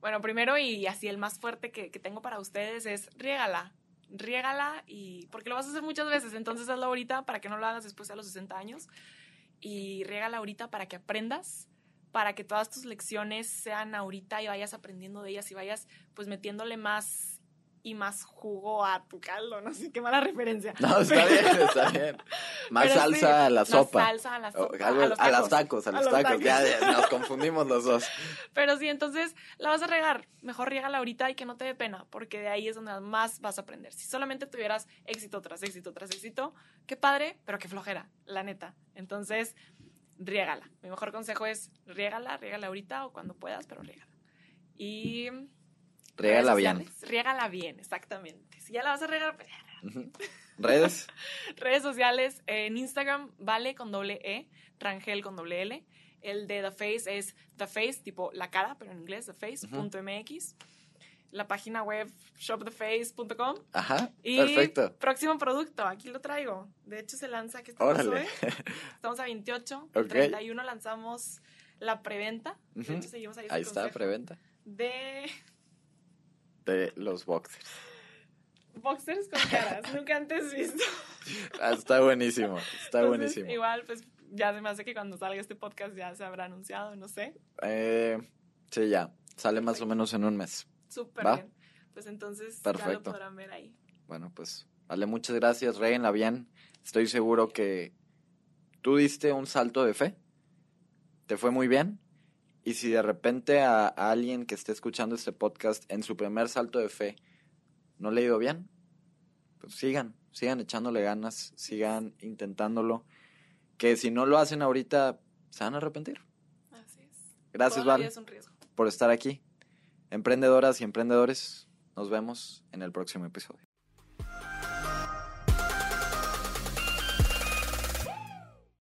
bueno, 0.01 0.19
primero 0.19 0.57
y 0.57 0.87
así 0.87 1.07
el 1.07 1.19
más 1.19 1.37
fuerte 1.37 1.71
que, 1.71 1.91
que 1.91 1.99
tengo 1.99 2.23
para 2.23 2.39
ustedes 2.39 2.87
es 2.87 3.07
riégala, 3.15 3.71
riégala 4.09 4.83
y 4.87 5.27
porque 5.27 5.49
lo 5.49 5.55
vas 5.55 5.67
a 5.67 5.69
hacer 5.69 5.83
muchas 5.83 6.07
veces, 6.09 6.33
entonces 6.33 6.67
hazlo 6.69 6.85
ahorita 6.85 7.25
para 7.27 7.39
que 7.39 7.49
no 7.49 7.57
lo 7.57 7.67
hagas 7.67 7.83
después 7.83 8.09
a 8.09 8.15
los 8.15 8.25
60 8.25 8.57
años 8.57 8.87
y 9.59 10.03
riégala 10.05 10.37
ahorita 10.37 10.71
para 10.71 10.87
que 10.87 10.95
aprendas, 10.95 11.69
para 12.11 12.33
que 12.33 12.43
todas 12.43 12.69
tus 12.69 12.83
lecciones 12.85 13.47
sean 13.47 13.93
ahorita 13.95 14.41
y 14.41 14.47
vayas 14.47 14.73
aprendiendo 14.73 15.21
de 15.21 15.29
ellas 15.29 15.49
y 15.51 15.53
vayas 15.53 15.87
pues 16.15 16.27
metiéndole 16.27 16.77
más 16.77 17.32
y 17.85 17.95
más 17.95 18.23
jugo 18.23 18.85
a 18.85 19.03
tu 19.09 19.19
caldo, 19.19 19.59
no 19.59 19.73
sé 19.73 19.91
qué 19.91 19.99
mala 19.99 20.21
referencia. 20.21 20.73
No, 20.79 20.99
está 21.01 21.25
bien, 21.25 21.45
está 21.45 21.89
bien. 21.89 22.17
Más 22.71 22.83
Pero 22.83 22.93
sí, 22.93 22.99
salsa 22.99 23.45
a 23.45 23.49
la 23.49 23.61
más 23.61 23.69
sopa. 23.69 24.05
salsa 24.05 24.35
a 24.35 24.39
la 24.39 24.51
sopa. 24.53 24.87
a 24.87 24.91
los 24.91 25.19
a 25.19 25.31
los 25.31 25.49
tacos. 25.49 25.87
a 25.87 25.91
los 25.91 26.05
los 26.05 26.13
tacos. 26.13 26.23
tacos. 26.23 26.43
Ya, 26.43 26.63
ya, 26.65 26.91
nos 26.93 27.07
confundimos 27.07 27.67
los 27.67 27.83
dos. 27.83 28.05
Pero 28.53 28.77
sí, 28.77 28.87
entonces 28.87 29.35
la 29.57 29.69
vas 29.69 29.83
a 29.83 29.87
regar. 29.87 30.27
Mejor 30.41 30.69
riégala 30.69 30.99
ahorita 30.99 31.29
y 31.29 31.35
que 31.35 31.45
no 31.45 31.57
te 31.57 31.65
dé 31.65 31.75
pena, 31.75 32.05
porque 32.09 32.39
de 32.39 32.47
ahí 32.47 32.69
es 32.69 32.75
donde 32.75 32.97
más 33.01 33.41
vas 33.41 33.57
a 33.57 33.63
aprender. 33.63 33.91
Si 33.91 34.07
solamente 34.07 34.47
tuvieras 34.47 34.87
éxito 35.05 35.41
tras 35.41 35.61
éxito 35.61 35.91
tras 35.91 36.09
éxito, 36.11 36.53
qué 36.87 36.95
padre, 36.95 37.37
pero 37.43 37.59
qué 37.59 37.67
flojera, 37.67 38.09
la 38.25 38.43
neta. 38.43 38.75
Entonces, 38.95 39.57
riégala. 40.17 40.69
Mi 40.81 40.89
mejor 40.89 41.11
consejo 41.11 41.45
es 41.45 41.69
riégala, 41.85 42.37
riégala 42.37 42.67
ahorita 42.67 43.05
o 43.05 43.11
cuando 43.11 43.33
puedas, 43.33 43.67
pero 43.67 43.81
riégala. 43.81 44.11
Y. 44.77 45.29
Régala 46.15 46.53
redes 46.55 46.57
bien. 46.75 46.87
Riégala 47.09 47.47
bien, 47.49 47.79
exactamente. 47.79 48.59
Si 48.61 48.73
ya 48.73 48.83
la 48.83 48.91
vas 48.91 49.01
a 49.01 49.07
regar, 49.07 49.35
pues 49.35 49.47
ya. 49.47 50.03
¿Redes? 50.57 51.07
Redes 51.57 51.81
sociales, 51.83 52.43
en 52.47 52.77
Instagram, 52.77 53.31
vale 53.39 53.73
con 53.75 53.91
doble 53.91 54.19
E, 54.23 54.49
Rangel 54.79 55.21
con 55.23 55.35
doble 55.35 55.61
L. 55.63 55.83
El 56.21 56.47
de 56.47 56.61
The 56.61 56.71
Face 56.71 57.17
es 57.17 57.35
The 57.57 57.67
Face, 57.67 57.99
tipo 58.03 58.31
la 58.33 58.49
cara, 58.49 58.75
pero 58.77 58.91
en 58.91 58.99
inglés, 58.99 59.25
theface.mx. 59.25 60.55
La 61.31 61.47
página 61.47 61.81
web 61.81 62.09
shoptheface.com. 62.37 63.55
Ajá, 63.73 64.11
Y 64.21 64.37
perfecto. 64.37 64.95
próximo 64.99 65.37
producto, 65.37 65.85
aquí 65.85 66.09
lo 66.09 66.21
traigo. 66.21 66.69
De 66.85 66.99
hecho, 66.99 67.17
se 67.17 67.27
lanza, 67.27 67.63
que 67.63 67.71
estamos 67.71 67.97
hoy? 68.05 68.21
Estamos 68.95 69.19
a 69.19 69.23
28. 69.23 69.89
El 69.95 70.01
Ok. 70.03 70.07
31 70.09 70.63
lanzamos 70.63 71.41
la 71.79 72.03
preventa. 72.03 72.57
De 72.75 72.81
Ujú. 72.81 72.93
hecho, 72.93 73.09
seguimos 73.09 73.37
ahí. 73.37 73.47
Ahí 73.49 73.63
está, 73.63 73.89
preventa. 73.89 74.37
De 74.63 75.25
De 76.65 76.93
los 76.95 77.25
boxers. 77.25 77.65
boxers 78.75 79.27
con 79.27 79.41
caras, 79.49 79.83
nunca 79.93 80.15
antes 80.17 80.53
visto. 80.53 80.83
Ah, 81.61 81.73
está 81.73 82.01
buenísimo, 82.01 82.57
está 82.57 82.99
Entonces, 82.99 83.07
buenísimo. 83.09 83.51
Igual, 83.51 83.83
pues 83.85 84.01
ya 84.31 84.53
se 84.53 84.61
me 84.61 84.69
hace 84.69 84.83
que 84.83 84.93
cuando 84.93 85.17
salga 85.17 85.39
este 85.39 85.55
podcast 85.55 85.95
ya 85.95 86.13
se 86.15 86.23
habrá 86.23 86.45
anunciado, 86.45 86.95
no 86.95 87.07
sé. 87.07 87.33
Eh, 87.61 88.17
sí, 88.71 88.89
ya. 88.89 89.11
Sale 89.35 89.61
más 89.61 89.81
o 89.81 89.85
menos 89.85 90.13
en 90.13 90.23
un 90.25 90.37
mes. 90.37 90.67
Súper 90.89 91.25
¿Va? 91.25 91.35
bien. 91.35 91.53
Pues 91.93 92.07
entonces 92.07 92.57
ya 92.57 92.63
Perfecto. 92.63 92.93
lo 92.93 93.03
podrán 93.03 93.35
ver 93.35 93.51
ahí. 93.51 93.75
Bueno, 94.07 94.31
pues, 94.35 94.67
vale, 94.87 95.05
muchas 95.05 95.35
gracias, 95.35 95.77
Regenla 95.77 96.11
bien. 96.11 96.47
Estoy 96.83 97.07
seguro 97.07 97.49
que 97.49 97.93
tú 98.81 98.97
diste 98.97 99.31
un 99.31 99.47
salto 99.47 99.85
de 99.85 99.93
fe. 99.93 100.15
Te 101.27 101.37
fue 101.37 101.51
muy 101.51 101.67
bien. 101.67 101.99
Y 102.63 102.75
si 102.75 102.89
de 102.89 103.01
repente 103.01 103.61
a, 103.61 103.87
a 103.87 104.11
alguien 104.11 104.45
que 104.45 104.55
esté 104.55 104.71
escuchando 104.71 105.15
este 105.15 105.31
podcast 105.31 105.83
en 105.89 106.03
su 106.03 106.15
primer 106.15 106.47
salto 106.49 106.79
de 106.79 106.89
fe 106.89 107.15
no 107.99 108.11
le 108.11 108.21
ha 108.21 108.25
ido 108.25 108.37
bien, 108.37 108.69
pues 109.59 109.75
sigan, 109.75 110.15
sigan 110.31 110.59
echándole 110.59 111.01
ganas, 111.01 111.53
sigan 111.55 112.15
intentándolo. 112.19 113.05
Que 113.77 113.95
si 113.97 114.11
no 114.11 114.25
lo 114.25 114.37
hacen 114.37 114.61
ahorita, 114.61 115.19
se 115.49 115.63
van 115.63 115.73
a 115.73 115.77
arrepentir. 115.77 116.19
Así 116.71 117.01
es. 117.01 117.35
Gracias, 117.51 117.85
Val. 117.85 118.01
es 118.01 118.17
un 118.17 118.25
por 118.75 118.87
estar 118.87 119.09
aquí. 119.09 119.41
Emprendedoras 120.09 120.81
y 120.81 120.83
emprendedores, 120.83 121.67
nos 121.95 122.09
vemos 122.09 122.63
en 122.71 122.81
el 122.81 122.91
próximo 122.91 123.25
episodio. 123.25 123.72